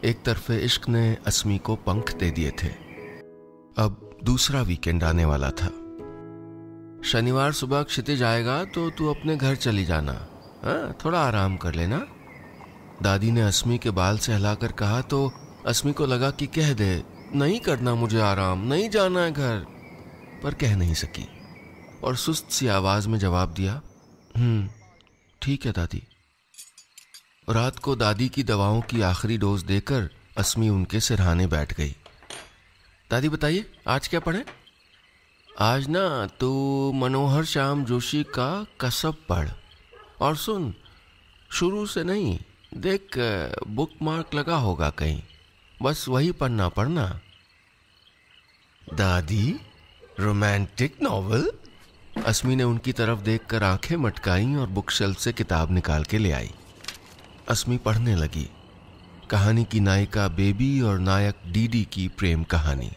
एक 0.04 0.22
तरफे 0.22 0.56
इश्क 0.56 0.88
ने 0.88 1.16
अस्मी 1.26 1.58
को 1.58 1.76
पंख 1.76 2.14
दे 2.14 2.30
दिए 2.30 2.50
थे। 2.50 2.68
अब 3.78 4.18
दूसरा 4.24 4.62
वीकेंड 4.62 5.04
आने 5.04 5.24
वाला 5.24 5.50
था। 5.50 5.66
शनिवार 7.04 7.52
सुबह 7.52 7.82
क्षितिज 7.82 8.22
आएगा 8.22 8.64
तो 8.64 8.90
तू 8.90 9.06
अपने 9.06 9.36
घर 9.36 9.54
चली 9.54 9.84
जाना। 9.84 10.12
हा? 10.64 10.94
थोड़ा 11.04 11.20
आराम 11.20 11.56
कर 11.56 11.74
लेना। 11.74 12.06
दादी 13.02 13.30
ने 13.30 13.40
अस्मी 13.40 13.78
के 13.78 13.90
बाल 13.90 14.18
से 14.18 14.32
हिलाकर 14.32 14.72
कहा 14.72 15.00
तो 15.00 15.32
अस्मी 15.66 15.92
को 15.92 16.06
लगा 16.06 16.30
कि 16.30 16.46
कह 16.46 16.72
दे, 16.72 17.02
नहीं 17.34 17.60
करना 17.60 17.94
मुझे 17.94 18.20
आराम, 18.20 18.66
नहीं 18.66 18.90
जाना 18.90 19.20
है 19.20 19.32
घर। 19.32 19.66
पर 20.42 20.54
कह 20.54 20.76
नहीं 20.76 20.94
सकी। 20.94 21.28
और 22.04 22.16
सुस्त 22.16 22.50
सी 22.50 22.66
आवाज़ 22.66 23.08
में 23.08 23.18
जवाब 23.18 23.54
दिया 23.54 23.82
हम्म 24.36 24.68
ठीक 25.42 25.66
है 25.66 25.72
दादी। 25.72 26.02
रात 27.48 27.78
को 27.78 27.94
दादी 27.96 28.28
की 28.28 28.42
दवाओं 28.42 28.80
की 28.80 29.00
आखिरी 29.02 29.36
डोज 29.38 29.62
देकर 29.62 30.08
अस्मी 30.38 30.68
उनके 30.68 31.00
सिरहाने 31.00 31.46
बैठ 31.46 31.72
गई। 31.74 31.94
दादी 33.10 33.28
बताइए, 33.28 33.70
आज 33.88 34.08
क्या 34.08 34.20
पढ़े? 34.20 34.44
आज 35.58 35.88
ना 35.88 36.26
तो 36.40 36.50
मनोहर 36.92 37.44
श्याम 37.44 37.84
जोशी 37.84 38.22
का 38.22 38.66
कसब 38.80 39.16
पढ़। 39.28 39.48
और 40.20 40.36
सुन, 40.36 40.74
शुरू 41.52 41.86
से 41.86 42.04
नहीं, 42.04 42.38
देख 42.74 43.08
बुक 43.68 43.90
मार्क 44.02 44.34
लगा 44.34 44.56
होगा 44.56 44.90
कहीं। 44.90 45.22
बस 45.82 46.08
वही 46.08 46.32
पढ़ना 46.32 46.68
पढ़ना। 46.68 47.20
दादी 48.94 49.60
रोमांटिक 50.20 51.02
नॉवल 51.02 51.50
अस्मी 52.26 52.56
ने 52.56 52.64
उनकी 52.64 52.92
तरफ़ 52.92 53.20
देखकर 53.20 53.62
आँखें 53.62 53.96
मटकाई 53.96 54.54
और 54.54 54.66
बुक 54.68 54.90
शेल्फ 54.90 55.18
से 55.18 55.32
किताब 55.32 55.72
निकाल 55.72 56.04
के 56.04 56.18
ले 56.18 56.32
आई। 56.32 56.50
अस्मी 57.50 57.76
पढ़ने 57.76 58.16
लगी। 58.16 58.50
कहानी 59.30 59.64
की 59.64 59.80
नायिका 59.80 60.28
बेबी 60.28 60.80
और 60.80 60.98
नायक 60.98 61.34
डीडी 61.46 61.88
की 61.92 62.08
प्रेम 62.08 62.44
कहानी। 62.44 62.90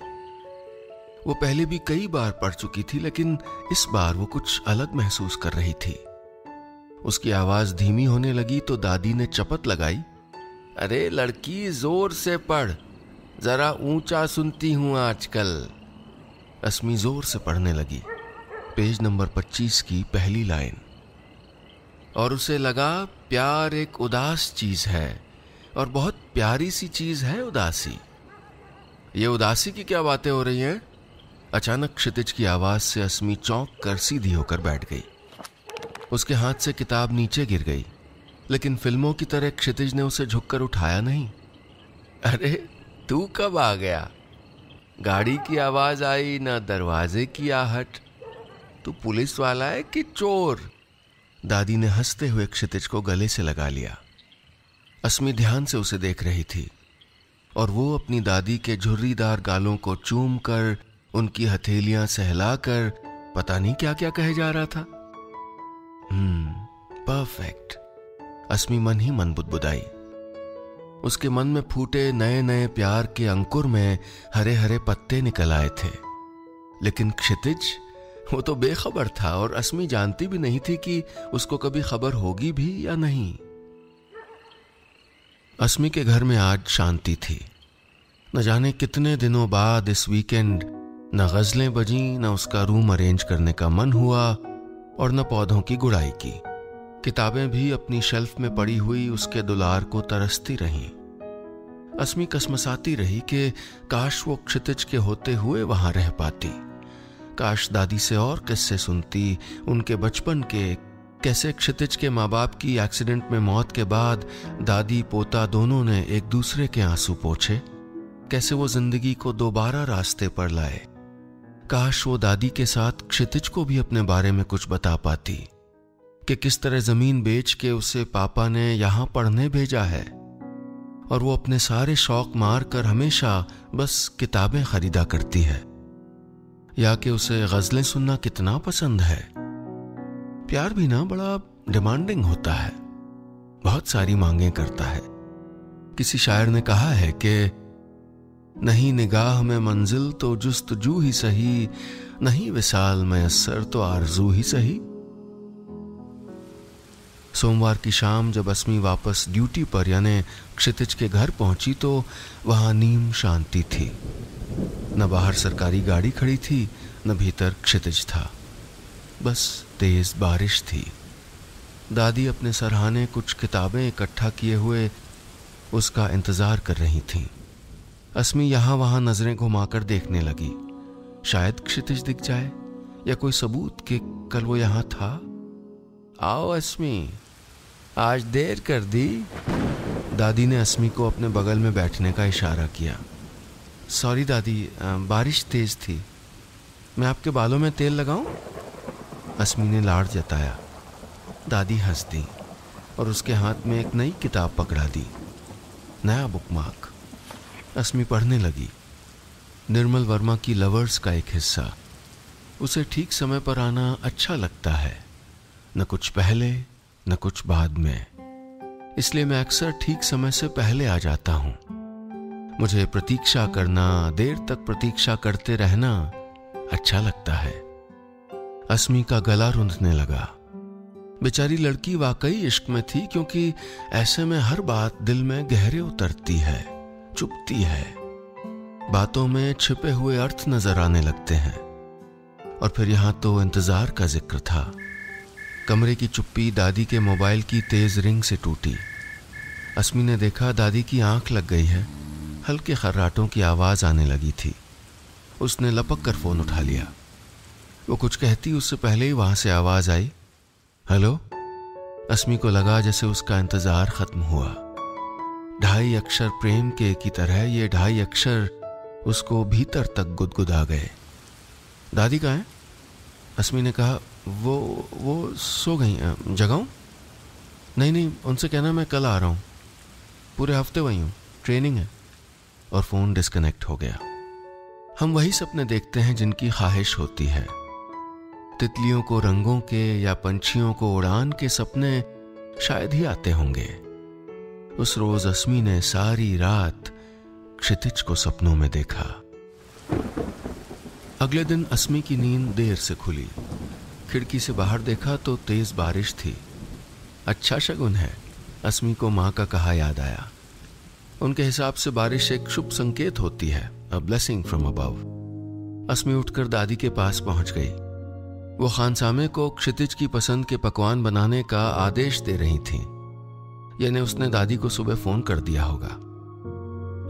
वो 1.28 1.34
पहले 1.34 1.66
भी 1.66 1.78
कई 1.88 2.08
बार 2.08 2.32
पढ़ 2.32 2.54
चुकी 2.54 2.84
थी, 2.84 3.00
लेकिन 3.00 3.38
इस 3.72 3.88
बार 3.94 4.14
वो 4.14 4.26
कुछ 4.26 4.62
अलग 4.68 4.94
महसूस 4.94 5.36
कर 5.36 5.54
रही 5.54 5.74
थी। 5.74 5.92
उसकी 7.06 7.32
आवाज़ 7.32 7.76
धीमी 7.76 8.04
होने 8.04 8.34
लगी 8.34 8.60
तो 8.60 8.78
दादी 8.78 9.14
ने 9.14 9.26
चपत 9.26 9.68
लगाई। 9.68 9.98
अरे, 10.78 11.10
लड़की, 11.10 11.70
ज़ोर 11.70 12.14
से 12.14 12.38
पढ़। 12.38 12.72
जरा 13.44 13.72
ऊँचा 13.72 14.26
सुनती 14.26 14.74
हूँ 14.74 14.98
आजकल। 14.98 15.70
अस्मी 16.64 16.96
ज़ोर 16.96 17.24
से 17.24 17.40
पढ़ने 17.40 17.74
लगी। 17.74 18.02
पेज 18.76 19.02
नंबर 19.02 19.28
25 19.28 19.82
की 19.82 20.04
पहली 20.04 20.44
लाइन। 20.44 20.78
और 22.16 22.34
उसे 22.34 22.58
लगा 22.58 23.08
प्यार 23.34 23.74
एक 23.74 24.02
उदास 24.02 24.54
चीज़ 24.54 24.90
है 24.90 25.22
और 25.78 25.90
बहुत 25.90 26.14
प्यारी 26.34 26.72
सी 26.72 26.88
चीज़ 26.88 27.26
है 27.26 27.42
उदासी। 27.44 28.00
ये 29.16 29.28
उदासी 29.28 29.72
की 29.72 29.84
क्या 29.84 30.02
बातें 30.02 30.32
हो 30.32 30.44
रही 30.44 30.60
हैं? 30.60 30.82
अचानक 31.54 31.94
क्षितिज 31.94 32.32
की 32.32 32.46
आवाज़ 32.46 32.82
से 32.82 33.02
अस्मी 33.02 33.36
चौंक 33.36 33.70
कर 33.84 33.98
सीधी 33.98 34.32
होकर 34.32 34.62
बैठ 34.62 34.86
गई। 34.90 35.04
उसके 36.12 36.34
हाथ 36.34 36.54
से 36.54 36.74
किताब 36.74 37.14
नीचे 37.14 37.46
गिर 37.46 37.64
गई, 37.64 37.86
लेकिन 38.52 38.76
फ़िल्मों 38.78 39.14
की 39.14 39.26
तरह 39.26 39.50
क्षितिज 39.50 39.94
ने 39.94 40.02
उसे 40.02 40.26
झुककर 40.26 40.62
उठाया 40.62 41.02
नहीं। 41.02 41.30
अरे, 42.26 42.70
तू 43.10 43.30
कब 43.36 43.58
आ 43.58 43.76
गया? 43.76 44.10
गाड़ी 45.02 45.38
की 45.38 45.58
आवाज़ 45.58 46.04
आई, 46.04 46.40
ना 46.40 46.60
दरवाजे 46.60 47.26
की 47.26 47.50
आहट। 47.50 47.88
तू 48.86 48.92
पुलिस 48.92 49.40
वाला 49.40 49.66
है 49.66 49.84
कि 49.84 50.04
चोर? 50.04 50.72
दादी 51.46 51.78
ने 51.78 51.88
हँसते 51.88 52.28
हुए 52.28 52.46
क्षितिज 52.46 52.88
को 52.88 53.02
गले 53.02 53.28
से 53.28 53.44
लगा 53.44 53.70
लिया। 53.70 53.98
अस्मी 55.06 55.34
ध्यान 55.34 55.66
से 55.66 55.78
उसे 55.78 55.98
देख 55.98 56.24
रही 56.24 56.44
थी 56.44 56.72
और 57.58 57.72
वो 57.72 57.98
अपनी 57.98 58.22
दादी 58.22 58.58
के 58.58 58.78
झुर्रीदार 58.78 59.42
गालों 59.42 59.78
को 59.78 59.96
चूम 59.96 60.38
कर, 60.38 60.78
उनकी 61.14 61.46
हथेलियाँ 61.46 62.06
सहलाकर 62.06 62.92
पता 63.36 63.60
नहीं 63.60 63.74
क्या 63.74 63.94
क्या 63.94 64.10
कहे 64.10 64.34
जा 64.34 64.52
रहा 64.52 64.66
था। 64.66 64.80
हम्म 66.12 66.54
परफेक्ट 67.04 67.74
अस्मी 68.52 68.80
मन 68.80 69.00
ही 69.00 69.12
मन 69.12 69.34
बुदबुदाई। 69.34 69.82
उसके 71.04 71.30
मन 71.30 71.48
में 71.48 71.64
फूटे 71.72 72.12
नए 72.12 72.42
नए 72.42 72.68
प्यार 72.68 73.06
के 73.06 73.26
अंकुर 73.28 73.68
में 73.68 74.00
हरे 74.36 74.54
हरे 74.54 74.80
पत्ते 74.80 75.22
निकल 75.22 75.52
आए 75.52 75.70
थे। 75.70 75.90
लेकिन 76.84 77.12
क्षितिज 77.12 77.58
वो 78.34 78.42
तो 78.42 78.56
बेखबर 78.56 79.08
था 79.08 79.36
और 79.38 79.54
अस्मी 79.54 79.88
जानती 79.88 80.28
भी 80.28 80.38
नहीं 80.38 80.60
थी 80.60 80.78
कि 80.78 81.04
उसको 81.34 81.58
कभी 81.58 81.82
खबर 81.82 82.14
होगी 82.14 82.52
भी 82.52 82.88
या 82.88 82.96
नहीं। 82.96 83.38
अस्मी 85.60 85.90
के 85.90 86.04
घर 86.04 86.24
में 86.24 86.38
आज 86.38 86.66
शांति 86.68 87.16
थी। 87.16 87.46
न 88.36 88.42
जाने 88.42 88.72
कितने 88.72 89.18
दिनों 89.18 89.50
बाद 89.50 89.90
इस 89.90 90.10
वीकेंड 90.10 90.64
न 91.16 91.28
गजलें 91.36 91.74
बजी, 91.74 92.18
न 92.18 92.26
उसका 92.26 92.64
रूम 92.64 92.94
अरेंज 92.94 93.24
करने 93.24 93.54
का 93.54 93.70
मन 93.70 93.94
हुआ 93.94 94.34
और 95.00 95.12
न 95.12 95.24
पौधों 95.24 95.62
की 95.62 95.76
गुड़ाई 95.76 96.10
की। 96.10 96.42
किताबें 97.06 97.50
भी 97.50 97.72
अपनी 97.72 98.02
शेल्फ 98.02 98.40
में 98.40 98.56
पड़ी 98.56 98.78
हुई 98.78 99.10
उसके 99.10 99.42
दुलार 99.42 99.84
को 99.84 100.02
तरसती 100.02 100.56
रहीं। 100.56 100.90
अस्मी 102.00 102.26
कसमसाती 102.26 102.96
रही 102.96 103.20
कि 103.20 103.50
काश 103.92 104.28
वो 104.28 104.36
क्षितिज 104.36 104.84
के 104.84 104.98
होते 104.98 105.34
हुए 105.34 105.64
वहाँ 105.64 105.92
रह 105.92 106.10
पाती। 106.10 106.73
काश 107.40 107.70
दादी 107.72 108.00
से 108.00 108.16
और 108.16 108.40
किस्से 108.40 108.78
सुनती, 108.78 109.38
उनके 109.68 109.96
बचपन 109.96 110.42
के, 110.42 110.76
कैसे 111.24 111.52
क्षितिज 111.52 111.96
के 111.96 112.10
माँ 112.10 112.30
बाप 112.30 112.56
की 112.56 112.78
एक्सीडेंट 112.78 113.24
में 113.32 113.40
मौत 113.40 113.72
के 113.72 113.84
बाद, 113.84 114.26
दादी, 114.62 115.02
पोता 115.02 115.46
दोनों 115.46 115.84
ने 115.84 116.06
एक 116.10 116.24
दूसरे 116.24 116.68
के 116.68 116.82
आँसू 116.82 117.14
पोछे? 117.14 117.62
कैसे 118.32 118.56
वो 118.56 118.68
ज़िंदगी 118.68 119.14
को 119.14 119.34
दोबारा 119.34 119.84
रास्ते 119.84 120.28
पर 120.28 120.50
लाए? 120.50 120.88
काश 121.70 122.08
वो 122.08 122.18
दादी 122.18 122.50
के 122.50 122.66
साथ 122.66 122.92
क्षितिज 122.92 123.48
को 123.48 123.66
भी 123.66 123.78
अपने 123.78 124.02
बारे 124.02 124.32
में 124.32 124.46
कुछ 124.46 124.70
बता 124.70 124.96
पाती, 124.96 125.48
कि 126.28 126.36
किस 126.36 126.62
तरह 126.62 126.80
ज़मीन 126.80 127.24
बेच 127.24 127.54
के 127.54 127.72
उसे 127.72 128.04
पापा 128.04 128.48
ने 128.48 128.74
यहाँ 128.74 129.06
पढ़ने 129.06 129.50
भेजा 129.50 129.84
है? 129.84 130.04
और 131.12 131.24
वो 131.24 131.34
अपने 131.34 131.60
सारे 131.60 131.96
शौक 131.96 132.34
मार 132.36 132.64
कर 132.64 132.86
हमेशा 132.86 133.46
बस 133.76 134.08
किताबें 134.20 134.64
खरीदा 134.66 135.04
करती 135.04 135.42
है। 135.42 135.73
या 136.80 136.96
कि 136.96 137.10
उसे 137.10 137.46
गजलें 137.46 137.84
सुनना 137.84 138.16
कितना 138.16 138.58
पसंद 138.58 139.02
है। 139.02 139.34
प्यार 140.48 140.74
भी 140.74 140.88
ना 140.88 141.04
बड़ा 141.04 141.42
डिमांडिंग 141.70 142.26
होता 142.26 142.54
है। 142.54 142.74
बहुत 143.64 143.88
सारी 143.88 144.16
मांगे 144.16 144.52
करता 144.52 144.84
है। 144.84 145.02
किसी 145.98 146.18
शायर 146.18 146.48
ने 146.48 146.62
कहा 146.62 146.90
है 146.90 147.12
कि, 147.12 147.52
नहीं 148.64 148.94
निगाह 148.94 149.42
में 149.42 149.60
मंजिल 149.60 150.12
तो 150.12 150.36
जुस्तजू 150.36 151.00
ही 151.00 151.12
सही, 151.12 151.70
नहीं 152.22 152.52
विशाल 152.52 152.98
में 152.98 153.26
असर 153.26 153.64
तो 153.64 153.82
आरज़ू 153.82 154.32
ही 154.32 154.44
सही। 154.44 154.82
सोमवार 157.34 157.78
की 157.78 157.92
शाम 157.92 158.32
जब 158.32 158.50
अस्मी 158.50 158.78
वापस 158.80 159.26
ड्यूटी 159.30 159.64
पर 159.64 159.88
यानी 159.90 160.22
क्षितिज 160.58 160.94
के 160.94 161.08
घर 161.10 161.30
पहुँची 161.30 161.74
तो 161.74 162.04
वहाँ 162.46 162.74
नीम 162.74 163.12
शांति 163.12 163.64
थी। 163.64 163.92
न 164.98 165.08
बाहर 165.12 165.34
सरकारी 165.34 165.82
गाड़ी 165.82 166.12
खड़ी 166.12 166.38
थी, 166.38 166.68
न 167.08 167.14
भीतर 167.14 167.56
क्षितिज 167.64 168.06
था। 168.06 168.30
बस 169.24 169.66
तेज 169.80 170.14
बारिश 170.18 170.62
थी। 170.64 170.86
दादी 171.94 172.26
अपने 172.28 172.54
सरहाने 172.54 173.06
कुछ 173.06 173.34
किताबें 173.34 173.88
इकट्ठा 173.88 174.30
किए 174.30 174.56
हुए 174.56 174.90
उसका 175.74 176.08
इंतज़ार 176.10 176.60
कर 176.60 176.76
रही 176.76 177.00
थीं। 177.10 177.26
अस्मी 178.16 178.46
यहाँ 178.46 178.76
वहाँ 178.76 179.02
नज़रें 179.02 179.36
घुमाकर 179.36 179.84
देखने 179.84 180.22
लगी। 180.22 180.52
शायद 181.30 181.60
क्षितिज 181.60 182.02
दिख 182.02 182.22
जाए, 182.22 182.52
या 183.08 183.16
कोई 183.16 183.32
सबूत 183.32 183.82
कि 183.88 184.00
कल 184.32 184.44
वो 184.44 184.58
यहाँ 184.58 184.84
था? 184.84 185.10
आओ 186.22 186.50
अस्मी। 186.50 187.10
आज 187.98 188.24
देर 188.24 188.60
कर 188.60 188.84
दी। 188.84 189.08
दादी 190.14 190.46
ने 190.48 190.58
अस्मी 190.58 190.88
को 190.90 191.08
अपने 191.08 191.28
बगल 191.28 191.60
में 191.60 191.74
बैठने 191.74 192.12
का 192.12 192.26
इशारा 192.26 192.66
किया। 192.68 192.98
सॉरी 193.90 194.26
दादी 194.26 194.70
बारिश 194.82 195.44
तेज 195.44 195.76
थी। 195.76 196.00
मैं 197.00 197.08
आपके 197.08 197.30
बालों 197.30 197.60
में 197.60 197.72
तेल 197.72 197.94
लगाऊँ? 197.94 198.36
अस्मी 199.40 199.68
ने 199.68 199.82
लाड़ 199.82 200.08
जताया। 200.08 200.58
दादी 201.50 201.78
हंस 201.78 202.06
दी 202.12 202.26
और 203.00 203.10
उसके 203.10 203.34
हाथ 203.34 203.66
में 203.66 203.80
एक 203.80 203.96
नई 203.96 204.14
किताब 204.22 204.56
पकड़ा 204.58 204.86
दी। 204.88 205.06
नया 206.06 206.28
बुकमार्क 206.28 206.92
अस्मी 207.78 208.04
पढ़ने 208.04 208.38
लगी। 208.38 208.70
निर्मल 209.70 210.06
वर्मा 210.06 210.36
की 210.36 210.54
लवर्स 210.54 210.98
का 210.98 211.14
एक 211.14 211.34
हिस्सा। 211.34 211.74
उसे 212.62 212.84
ठीक 212.84 213.14
समय 213.14 213.40
पर 213.40 213.60
आना 213.60 213.98
अच्छा 214.04 214.36
लगता 214.36 214.74
है। 214.74 215.06
न 215.78 215.84
कुछ 215.84 216.10
पहले 216.10 216.73
न 217.08 217.16
कुछ 217.16 217.46
बाद 217.48 217.78
में। 217.78 218.06
इसलिए 218.98 219.26
मैं 219.26 219.40
अक्सर 219.40 219.72
ठीक 219.82 220.04
समय 220.04 220.32
से 220.32 220.48
पहले 220.48 220.86
आ 220.86 220.98
जाता 220.98 221.34
हूँ। 221.34 221.54
मुझे 222.60 222.86
प्रतीक्षा 222.86 223.46
करना, 223.48 224.12
देर 224.12 224.38
तक 224.50 224.66
प्रतीक्षा 224.66 225.16
करते 225.16 225.56
रहना 225.56 225.92
अच्छा 226.74 227.00
लगता 227.02 227.34
है। 227.34 227.54
अस्मी 228.72 229.04
का 229.04 229.20
गला 229.20 229.50
रुंधने 229.50 229.92
लगा। 229.92 230.28
बेचारी 231.24 231.58
लड़की 231.58 231.96
वाकई 231.96 232.40
इश्क 232.42 232.70
में 232.70 232.82
थी 232.84 233.06
क्योंकि 233.08 233.54
ऐसे 233.94 234.26
में 234.26 234.40
हर 234.40 234.62
बात 234.62 235.02
दिल 235.02 235.24
में 235.24 235.50
गहरे 235.52 235.80
उतरती 235.80 236.38
है, 236.38 236.62
चुपती 237.16 237.62
है। 237.62 237.86
बातों 238.92 239.28
में 239.28 239.54
छिपे 239.54 239.92
हुए 239.92 240.18
अर्थ 240.18 240.46
नज़र 240.50 240.80
आने 240.80 241.02
लगते 241.02 241.36
हैं। 241.36 241.58
और 242.58 242.74
फिर 242.78 242.90
यहाँ 242.90 243.14
तो 243.24 243.42
इंतज़ार 243.42 243.90
का 243.90 244.06
ज़िक्र 244.06 244.40
था। 244.40 244.72
कमरे 245.68 245.96
की 245.96 246.08
चुप्पी 246.08 246.52
दादी 246.52 246.86
के 246.86 247.00
मोबाइल 247.00 247.42
की 247.42 247.62
तेज 247.62 248.00
रिंग 248.00 248.24
से 248.24 248.36
टूटी। 248.36 248.76
अस्मी 249.78 250.04
ने 250.04 250.18
देखा, 250.18 250.52
दादी 250.52 250.84
की 250.84 251.00
आँख 251.00 251.32
लग 251.32 251.48
गई 251.48 251.66
है। 251.66 251.88
हल्के 252.48 252.76
खर्राटों 252.76 253.28
की 253.28 253.42
आवाज़ 253.42 253.86
आने 253.86 254.06
लगी 254.06 254.32
थी। 254.32 254.56
उसने 255.42 255.72
लपक 255.72 256.02
कर 256.02 256.12
फ़ोन 256.12 256.42
उठा 256.42 256.60
लिया। 256.60 256.88
वो 257.90 257.96
कुछ 257.96 258.16
कहती, 258.16 258.54
उससे 258.54 258.76
पहले 258.76 259.06
ही 259.06 259.12
वहाँ 259.12 259.36
से 259.36 259.50
आवाज़ 259.50 259.92
आई। 259.92 260.12
हेलो? 260.90 261.20
अस्मी 262.12 262.38
को 262.38 262.50
लगा 262.50 262.82
जैसे 262.82 263.06
उसका 263.06 263.40
इंतज़ार 263.40 263.90
खत्म 263.90 264.20
हुआ। 264.20 264.48
ढाई 265.62 265.94
अक्षर 265.94 266.30
प्रेम 266.30 266.70
के 266.70 266.94
की 266.94 267.10
तरह 267.10 267.44
ये 267.44 267.68
ढाई 267.68 268.00
अक्षर 268.00 268.50
उसको 269.06 269.46
भीतर 269.46 269.86
तक 269.86 270.04
गुदगुदा 270.04 270.64
गए। 270.64 270.90
दादी 271.96 272.20
कहा 272.20 272.32
है? 272.32 272.46
अस्मी 273.40 273.62
ने 273.62 273.72
कहा 273.72 274.00
वो 274.28 274.88
वो 274.94 275.34
सो 275.34 275.78
गई 275.78 275.98
जगाऊं? 276.36 276.66
नहीं 277.78 277.92
नहीं, 277.92 278.12
उनसे 278.26 278.48
कहना 278.48 278.72
मैं 278.72 278.86
कल 278.86 279.06
आ 279.06 279.18
रहा 279.18 279.30
हूँ। 279.30 279.42
पूरे 280.38 280.56
हफ़्ते 280.56 280.80
वही 280.80 281.00
हूँ, 281.00 281.14
ट्रेनिंग 281.46 281.78
है। 281.78 281.90
और 282.74 282.82
फ़ोन 282.82 283.14
डिस्कनेक्ट 283.14 283.66
हो 283.66 283.78
गया। 283.78 284.00
हम 285.00 285.14
वही 285.14 285.32
सपने 285.32 285.66
देखते 285.66 286.00
हैं 286.00 286.16
जिनकी 286.16 286.50
ख्वाहिश 286.50 287.00
होती 287.00 287.26
है। 287.26 287.48
तितलियों 288.60 289.02
को 289.02 289.20
रंगों 289.20 289.60
के 289.60 290.02
या 290.02 290.14
पंछियों 290.14 290.74
को 290.74 290.96
उड़ान 290.96 291.32
के 291.32 291.50
सपने 291.50 292.04
शायद 292.62 292.94
ही 292.94 293.06
आते 293.06 293.32
होंगे। 293.32 293.80
उस 294.76 294.98
रोज 294.98 295.26
अस्मी 295.26 295.62
ने 295.62 295.82
सारी 295.82 296.38
रात 296.38 296.94
क्षितिज 297.60 298.02
को 298.02 298.16
सपनों 298.16 298.56
में 298.56 298.70
देखा। 298.72 299.22
अगले 301.22 301.46
दिन 301.46 301.64
अस्मी 301.64 302.02
की 302.02 302.18
नींद 302.18 302.48
देर 302.48 302.76
से 302.76 302.96
खुली। 302.96 303.28
खिड़की 304.14 304.40
से 304.40 304.54
बाहर 304.54 304.82
देखा 304.82 305.16
तो 305.16 305.36
तेज 305.36 305.72
बारिश 305.72 306.14
थी। 306.14 306.38
अच्छा 307.28 307.60
शगुन 307.60 307.96
है, 307.96 308.18
अस्मी 308.66 308.94
को 308.94 309.10
माँ 309.10 309.32
का 309.32 309.46
कहा 309.46 309.74
याद 309.74 310.00
आया। 310.00 310.30
उनके 311.22 311.44
हिसाब 311.44 311.74
से 311.74 311.90
बारिश 311.90 312.32
एक 312.32 312.50
शुभ 312.50 312.70
संकेत 312.70 313.20
होती 313.20 313.48
है 313.48 313.90
a 313.94 314.00
blessing 314.00 314.44
from 314.44 314.68
above 314.68 314.94
Asmi 315.92 316.14
उठकर 316.14 316.48
दादी 316.48 316.76
के 316.76 316.90
पास 316.90 317.20
पहुँच 317.20 317.54
गई। 317.58 317.70
वो 318.58 318.70
खानसामे 318.70 319.28
को 319.28 319.50
क्षितिज 319.50 319.94
की 319.94 320.08
पसंद 320.08 320.46
के 320.46 320.58
पकवान 320.58 321.04
बनाने 321.04 321.44
का 321.44 321.68
आदेश 321.68 322.22
दे 322.22 322.38
रही 322.38 322.60
थी। 322.60 322.78
यानी 323.86 324.00
उसने 324.00 324.28
दादी 324.28 324.56
को 324.56 324.70
सुबह 324.70 324.96
फ़ोन 324.96 325.22
कर 325.22 325.40
दिया 325.40 325.64
होगा। 325.64 326.00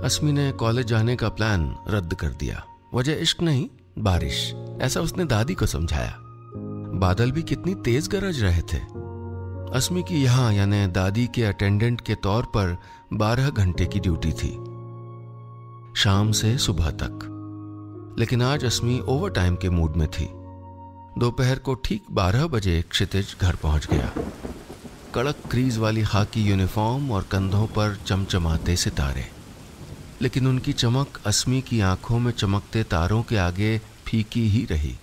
अस्मी 0.05 0.31
ने 0.31 0.51
कॉलेज 0.51 0.87
जाने 0.87 1.15
का 1.15 1.29
प्लान 1.29 1.75
रद्द 1.87 2.13
कर 2.13 2.29
दिया। 2.29 2.65
वजह 2.93 3.13
इश्क 3.13 3.41
नहीं, 3.41 3.69
बारिश। 3.99 4.53
ऐसा 4.81 5.01
उसने 5.01 5.25
दादी 5.25 5.53
को 5.53 5.65
समझाया। 5.65 6.19
बादल 6.93 7.31
भी 7.31 7.43
कितनी 7.43 7.75
तेज 7.75 8.07
गरज 8.07 8.43
रहे 8.43 8.61
थे। 8.61 8.77
अस्मी 9.75 10.03
की 10.03 10.23
यहाँ, 10.23 10.53
यानी 10.53 10.87
दादी 10.87 11.27
के 11.27 11.43
अटेंडेंट 11.43 12.01
के 12.01 12.15
तौर 12.15 12.43
पर 12.43 12.77
बारह 13.13 13.49
घंटे 13.49 13.85
की 13.85 13.99
ड्यूटी 13.99 14.31
थी। 14.31 14.49
शाम 15.95 16.31
से 16.31 16.57
सुबह 16.57 16.91
तक। 16.91 17.29
लेकिन 18.19 18.41
आज 18.41 18.65
अस्मी 18.65 18.99
ओवर 18.99 19.29
टाइम 19.29 19.55
के 19.55 19.69
मूड 19.69 19.95
में 19.95 20.07
थी। 20.07 20.25
दोपहर 21.19 21.59
को 21.59 21.73
ठीक 21.73 22.03
बारह 22.11 22.47
बजे 22.47 22.81
क्षितिज 22.81 23.35
घर 23.41 23.55
पहुँच 23.55 23.87
गया। 23.87 24.11
कड़क 25.15 25.35
क्रीज 25.51 25.77
वाली 25.77 26.03
खाकी 26.03 26.41
यूनिफॉर्म 26.41 27.11
और 27.11 27.21
कंधों 27.21 27.67
पर 27.67 27.97
चमचमाते 28.05 28.75
सितारे। 28.75 29.25
लेकिन 30.21 30.47
उनकी 30.47 30.73
चमक 30.73 31.07
अस्मी 31.25 31.61
की 31.61 31.81
आँखों 31.81 32.19
में 32.19 32.31
चमकते 32.31 32.83
तारों 32.83 33.23
के 33.23 33.37
आगे 33.37 33.81
फीकी 34.05 34.47
ही 34.47 34.67
रही। 34.71 34.95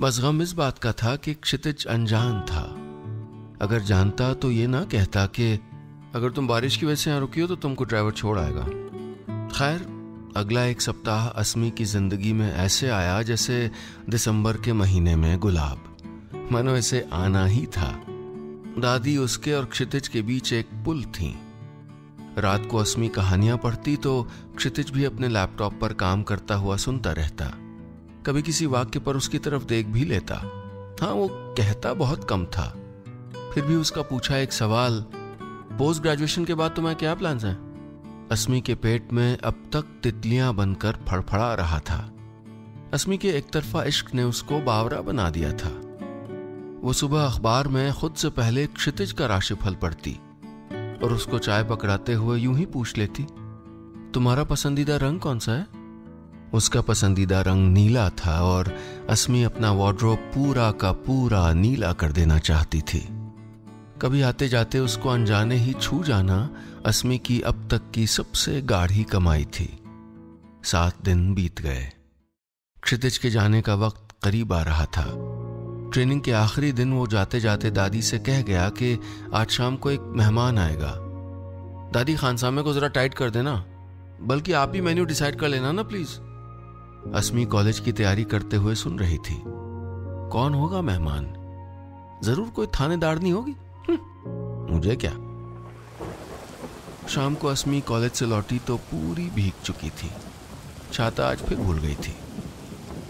बस 0.00 0.18
गम 0.20 0.40
इस 0.42 0.52
बात 0.52 0.78
का 0.78 0.92
था 0.92 1.14
कि 1.16 1.32
क्षितिज 1.34 1.84
अनजान 1.86 2.40
था। 2.40 2.62
अगर 3.64 3.80
जानता 3.80 4.32
तो 4.34 4.50
ये 4.50 4.66
ना 4.66 4.82
कहता 4.84 5.26
कि 5.26 5.52
अगर 6.14 6.30
तुम 6.30 6.46
बारिश 6.48 6.76
की 6.76 6.86
वजह 6.86 6.94
से 6.94 7.10
यहाँ 7.10 7.20
रुकी 7.20 7.40
हो 7.40 7.46
तो 7.46 7.56
तुमको 7.56 7.84
ड्राइवर 7.84 8.12
छोड़ 8.12 8.38
आएगा। 8.38 8.64
खैर, 9.48 9.86
अगला 10.36 10.64
एक 10.64 10.80
सप्ताह 10.80 11.28
असमी 11.28 11.70
की 11.70 11.84
ज़िंदगी 11.84 12.32
में 12.32 12.52
ऐसे 12.52 12.88
आया 12.88 13.22
जैसे 13.22 13.70
दिसंबर 14.10 14.56
के 14.56 14.72
महीने 14.72 15.16
में 15.16 15.38
गुलाब। 15.38 16.48
मानो 16.52 16.76
इसे 16.76 17.08
आना 17.12 17.44
ही 17.46 17.66
था। 17.66 17.94
दादी 18.78 19.16
उसके 19.16 19.52
और 19.52 19.64
क्षितिज 19.64 20.08
के 20.08 20.22
बीच 20.22 20.52
एक 20.52 20.68
पुल 20.84 21.04
थी। 21.04 21.34
रात 22.38 22.66
को 22.66 22.78
असमी 22.78 23.08
कहानियाँ 23.08 23.58
पढ़ती 23.58 23.96
तो 23.96 24.22
क्षितिज 24.56 24.90
भी 24.90 25.04
अपने 25.04 25.28
लैपटॉप 25.28 25.80
पर 25.80 25.92
काम 25.92 26.22
करता 26.22 26.54
हुआ 26.54 26.76
सुनता 26.76 27.12
रहता। 27.12 27.56
कभी 28.26 28.42
किसी 28.42 28.66
वाक्य 28.66 28.98
पर 28.98 29.16
उसकी 29.16 29.38
तरफ़ 29.38 29.64
देख 29.64 29.86
भी 29.86 30.04
लेता। 30.04 30.34
हाँ 31.00 31.12
वो 31.12 31.28
कहता 31.58 31.92
बहुत 31.94 32.28
कम 32.28 32.44
था। 32.46 32.68
फिर 33.54 33.64
भी 33.64 33.74
उसका 33.74 34.02
पूछा 34.02 34.36
एक 34.36 34.52
सवाल 34.52 35.04
पोस्ट 35.78 36.02
ग्रेजुएशन 36.02 36.44
के 36.44 36.54
बाद 36.54 36.70
तुम्हारे 36.70 36.96
क्या 36.96 37.14
प्लान्स 37.14 37.44
हैं? 37.44 37.58
अस्मी 38.32 38.60
के 38.60 38.74
पेट 38.74 39.12
में 39.12 39.38
अब 39.38 39.62
तक 39.72 39.84
तितलियाँ 40.02 40.54
बनकर 40.54 40.98
फड़फड़ा 41.08 41.54
रहा 41.54 41.78
था। 41.80 41.98
अस्मी 42.94 43.18
के 43.18 43.28
एक 43.28 43.50
तरफा 43.52 43.84
इश्क 43.84 44.14
ने 44.14 44.22
उसको 44.22 44.60
बावरा 44.60 45.00
बना 45.00 45.30
दिया 45.30 45.52
था। 45.52 45.70
वो 46.82 46.92
सुबह 46.92 47.22
अखबार 47.22 47.68
में 47.68 47.92
खुद 47.92 48.14
से 48.14 48.28
पहले 48.28 48.66
क्षितिज 48.66 49.12
का 49.12 49.26
राशिफल 49.26 49.74
पढ़ती 49.74 50.12
और 51.04 51.12
उसको 51.12 51.38
चाय 51.38 51.64
पकड़ाते 51.64 52.12
हुए 52.12 52.38
यूँ 52.38 52.56
ही 52.56 52.66
पूछ 52.66 52.96
लेती, 52.98 53.26
तुम्हारा 54.14 54.44
पसंदीदा 54.44 54.96
रंग 54.96 55.20
कौन 55.20 55.38
सा 55.38 55.52
है? 55.52 55.66
उसका 56.54 56.80
पसंदीदा 56.80 57.40
रंग 57.40 57.72
नीला 57.72 58.08
था 58.08 58.42
और 58.42 58.76
अस्मी 59.10 59.42
अपना 59.42 59.72
वार्ड्रोब 59.72 60.18
पूरा 60.18 60.72
का 60.72 60.92
पूरा 60.92 61.52
नीला 61.52 61.92
कर 61.92 62.12
देना 62.12 62.38
चाहती 62.38 62.80
थी। 62.80 63.08
कभी 64.02 64.22
आते 64.22 64.48
जाते 64.48 64.78
उसको 64.78 65.08
अनजाने 65.08 65.56
ही 65.56 65.72
छू 65.72 66.04
जाना 66.04 66.50
अस्मी 66.86 67.18
की 67.18 67.40
अब 67.40 67.68
तक 67.70 67.82
की 67.94 68.06
सबसे 68.06 68.62
गाढ़ी 68.62 69.04
कमाई 69.04 69.44
थी। 69.44 69.82
सात 70.64 70.94
दिन 71.02 71.34
बीत 71.34 71.60
गए। 71.60 71.92
क्षितिज 72.82 73.18
के 73.18 73.30
जाने 73.30 73.62
का 73.62 73.74
वक्त 73.74 74.16
करीब 74.22 74.52
आ 74.52 74.62
रहा 74.62 74.84
था। 74.84 75.06
ट्रेनिंग 75.92 76.20
के 76.20 76.32
आखिरी 76.32 76.72
दिन 76.72 76.92
वो 76.92 77.06
जाते 77.06 77.40
जाते 77.40 77.70
दादी 77.70 78.02
से 78.02 78.18
कह 78.18 78.42
गया 78.42 78.68
कि 78.68 78.98
आज 79.34 79.48
शाम 79.48 79.76
को 79.76 79.90
एक 79.90 80.00
मेहमान 80.02 80.58
आएगा। 80.58 80.94
दादी, 81.94 82.14
खानसामे 82.14 82.62
को 82.62 82.72
जरा 82.72 82.88
टाइट 82.88 83.14
कर 83.14 83.30
देना, 83.30 83.64
बल्कि 84.20 84.52
आप 84.52 84.72
ही 84.74 84.80
मेन्यू 84.80 85.04
डिसाइड 85.04 85.36
कर 85.36 85.48
लेना 85.48 85.72
ना, 85.72 85.82
प्लीज़। 85.82 86.29
अस्मी 87.00 87.44
कॉलेज 87.44 87.78
की 87.80 87.92
तैयारी 87.92 88.24
करते 88.24 88.56
हुए 88.56 88.74
सुन 88.74 88.98
रही 88.98 89.18
थी। 89.18 89.42
कौन 90.32 90.54
होगा 90.54 90.80
मेहमान? 90.80 91.24
ज़रूर 92.24 92.48
कोई 92.48 92.66
थानेदार 92.66 93.18
नहीं 93.18 93.32
होगी? 93.32 93.54
मुझे 94.74 94.96
क्या? 94.96 95.10
शाम 97.08 97.34
को 97.34 97.48
अस्मी 97.48 97.80
कॉलेज 97.80 98.12
से 98.12 98.26
लौटी 98.26 98.58
तो 98.58 98.76
पूरी 98.76 99.30
भीग 99.30 99.52
चुकी 99.64 99.90
थी। 99.90 100.10
छाता 100.92 101.28
आज 101.28 101.38
फिर 101.38 101.58
भूल 101.58 101.78
गई 101.78 101.94
थी। 101.94 102.14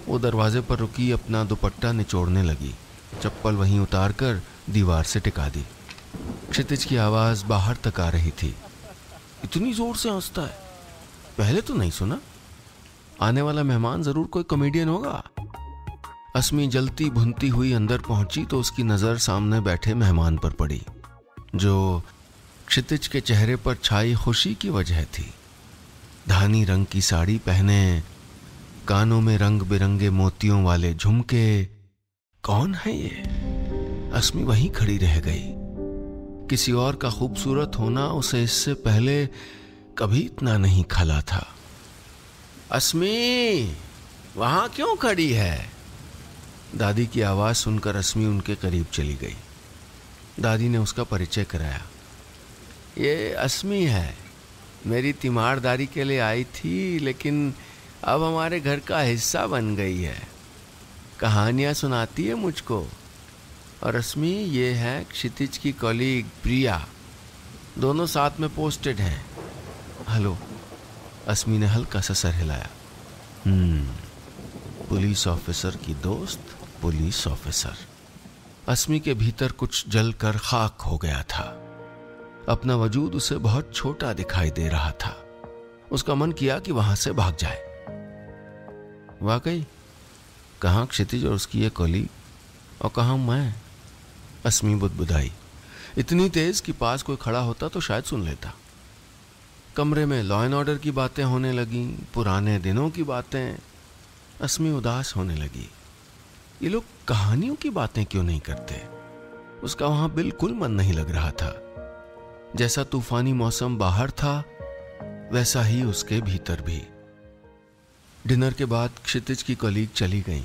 वो 0.09 0.18
दरवाजे 0.18 0.61
पर 0.61 0.79
रुकी, 0.79 1.11
अपना 1.11 1.44
दुपट्टा 1.44 1.92
निचोड़ने 1.92 2.42
लगी। 2.42 2.74
चप्पल 3.22 3.55
वहीं 3.55 3.81
उतार 3.81 4.12
कर 4.12 4.42
दीवार 4.70 5.05
से 5.05 5.20
टिका 5.20 5.48
दी। 5.48 5.64
क्षितिज 6.50 6.85
की 6.85 6.96
आवाज़ 6.96 7.44
बाहर 7.44 7.76
तक 7.85 8.00
आ 8.00 8.09
रही 8.09 8.31
थी। 8.31 8.55
इतनी 9.44 9.72
ज़ोर 9.72 9.96
से 9.96 10.11
हंसता 10.11 10.42
है? 10.42 10.59
पहले 11.38 11.61
तो 11.61 11.74
नहीं 11.74 11.90
सुना। 11.90 12.20
आने 13.21 13.43
वाला 13.43 13.63
मेहमान 13.63 14.03
ज़रूर 14.03 14.27
कोई 14.27 14.43
कॉमेडियन 14.43 14.89
होगा। 14.89 15.23
अस्मी 16.37 16.67
जलती 16.69 17.09
भुनती 17.11 17.49
हुई 17.49 17.73
अंदर 17.73 17.99
पहुँची 17.99 18.45
तो 18.45 18.61
उसकी 18.61 18.83
नज़र 18.83 19.19
सामने 19.19 19.61
बैठे 19.61 19.95
मेहमान 19.95 20.37
पर 20.39 20.51
पड़ी, 20.53 20.81
जो 21.55 22.03
क्षितिज 22.69 23.07
के 23.09 23.21
चेहरे 23.23 23.57
पर 23.57 23.75
छाई 23.75 24.15
खुशी 24.15 24.55
की 24.55 24.71
वजह 24.71 25.05
थी। 25.09 25.27
धानी 26.29 26.65
रंग 26.65 26.87
की 26.87 27.01
साड़ी 27.01 27.37
पहने 27.39 27.81
कानों 28.89 29.21
में 29.21 29.37
रंग 29.39 29.63
बिरंगे 29.63 30.11
मोतियों 30.13 30.63
वाले 30.65 30.95
झुमके, 30.95 31.65
कौन 32.45 32.75
है 32.75 32.97
ये? 32.97 33.11
अस्मी 34.15 34.45
वहीं 34.45 34.71
खड़ी 34.71 34.99
रह 34.99 35.21
गई। 35.21 35.45
किसी 36.51 36.73
और 36.75 36.97
का 36.97 37.11
खूबसूरत 37.11 37.79
होना 37.79 38.07
उसे 38.15 38.43
इससे 38.43 38.75
पहले 38.81 39.25
कभी 39.99 40.21
इतना 40.21 40.57
नहीं 40.59 40.85
खला 40.91 41.21
था। 41.23 41.47
अस्मी, 42.73 43.77
वहाँ 44.37 44.69
क्यों 44.69 44.97
खड़ी 44.97 45.33
है? 45.33 45.71
दादी 46.75 47.07
की 47.07 47.21
आवाज़ 47.21 47.57
सुनकर 47.57 47.95
रश्मि 47.95 48.25
उनके 48.25 48.55
करीब 48.55 48.87
चली 48.93 49.15
गई। 49.15 49.37
दादी 50.41 50.69
ने 50.69 50.79
उसका 50.79 51.03
परिचय 51.03 51.45
कराया। 51.45 51.83
ये 52.99 53.33
अस्मी 53.33 53.85
है। 53.85 54.17
मेरी 54.87 55.13
तिमारदारी 55.13 55.87
के 55.87 56.05
लिए 56.05 56.21
आई 56.21 56.45
थी, 56.45 56.99
लेकिन 56.99 57.55
अब 58.05 58.23
हमारे 58.23 58.61
घर 58.61 58.79
का 58.79 59.01
हिस्सा 59.01 59.47
बन 59.47 59.77
गई 59.77 60.01
है। 60.01 60.29
कहानियाँ 61.21 61.73
सुनाती 61.73 62.25
है 62.25 62.35
मुझको। 62.35 62.87
और 63.83 63.97
रश्मि 63.97 64.31
ये 64.31 64.73
है 64.73 65.05
क्षितिज 65.05 65.59
की 65.59 65.73
कॉलीग 65.73 66.27
प्रिया। 66.43 66.89
दोनों 67.79 68.07
साथ 68.07 68.31
में 68.41 68.55
पोस्टेड 68.55 68.97
हैं। 68.97 69.27
हेलो 70.09 70.39
अस्मी 71.29 71.59
ने 71.59 71.67
हल्का 71.67 72.01
सा 72.01 72.15
सर 72.15 72.35
हिलाया। 72.35 72.69
हम्म। 73.47 73.89
पुलिस 74.89 75.29
ऑफिसर 75.29 75.71
की 75.71 75.95
दोस्त 75.95 76.41
पुलिस 76.83 77.29
ऑफिसर। 77.29 77.75
अस्मी 78.69 79.01
के 79.01 79.15
भीतर 79.15 79.53
कुछ 79.53 79.89
जलकर 79.89 80.39
खाक 80.39 80.81
हो 80.81 80.99
गया 80.99 81.23
था। 81.23 81.67
अपना 82.49 82.77
वजूद 82.77 83.15
उसे 83.15 83.37
बहुत 83.37 83.75
छोटा 83.75 84.13
दिखाई 84.13 84.51
दे 84.51 84.69
रहा 84.69 84.91
था। 84.91 85.27
उसका 85.93 86.15
मन 86.15 86.33
किया 86.33 86.59
कि 86.59 86.73
वहाँ 86.73 86.97
से 86.97 87.13
भाग 87.13 87.37
जाए। 87.37 87.71
वाकई? 89.23 89.67
कहा 90.63 90.85
क्षितिज 90.85 91.27
और 91.27 91.33
उसकी 91.33 91.61
ये 91.61 91.69
कोली? 91.69 92.09
और 92.83 92.91
कहा 92.97 93.17
मैं? 93.17 93.55
अस्मी 94.47 94.75
बुदबुदाई। 94.75 95.33
इतनी 95.99 96.29
तेज 96.29 96.61
कि 96.61 96.73
पास 96.73 97.03
कोई 97.03 97.17
खड़ा 97.17 97.41
होता 97.41 97.69
तो 97.69 97.81
शायद 97.81 98.05
सुन 98.05 98.25
लेता। 98.25 98.53
कमरे 99.81 100.07
में 100.07 100.23
लॉ 100.23 100.45
एंड 100.45 100.55
ऑर्डर 100.55 100.79
की 100.79 100.90
बातें 100.90 101.25
होने 101.25 101.53
लगी, 101.53 102.07
पुराने 102.14 102.59
दिनों 102.59 102.90
की 102.90 103.03
बातें, 103.03 103.59
अस्मी 104.40 104.71
उदास 104.71 105.16
होने 105.16 105.35
लगी। 105.35 105.71
ये 106.62 106.69
लोग 106.69 106.85
कहानियों 107.09 107.55
की 107.55 107.71
बातें 107.71 108.07
क्यों 108.07 108.23
नहीं 108.23 108.40
करते? 108.40 108.83
उसका 109.62 109.87
वहाँ 109.87 110.11
बिल्कुल 110.11 110.55
मन 110.55 110.71
नहीं 110.71 110.93
लग 110.93 111.11
रहा 111.11 111.31
था। 111.31 111.75
जैसा 112.57 112.85
तूफानी 112.85 113.33
मौसम 113.33 113.79
बाहर 113.79 114.11
था, 114.11 114.45
वैसा 115.33 115.62
ही 115.62 115.83
उसके 115.83 116.21
भीतर 116.21 116.61
भी। 116.61 116.83
डिनर 118.27 118.53
के 118.53 118.64
बाद 118.64 118.90
क्षितिज 119.05 119.43
की 119.43 119.55
कलीग 119.55 119.88
चली 119.88 120.21
गई। 120.21 120.43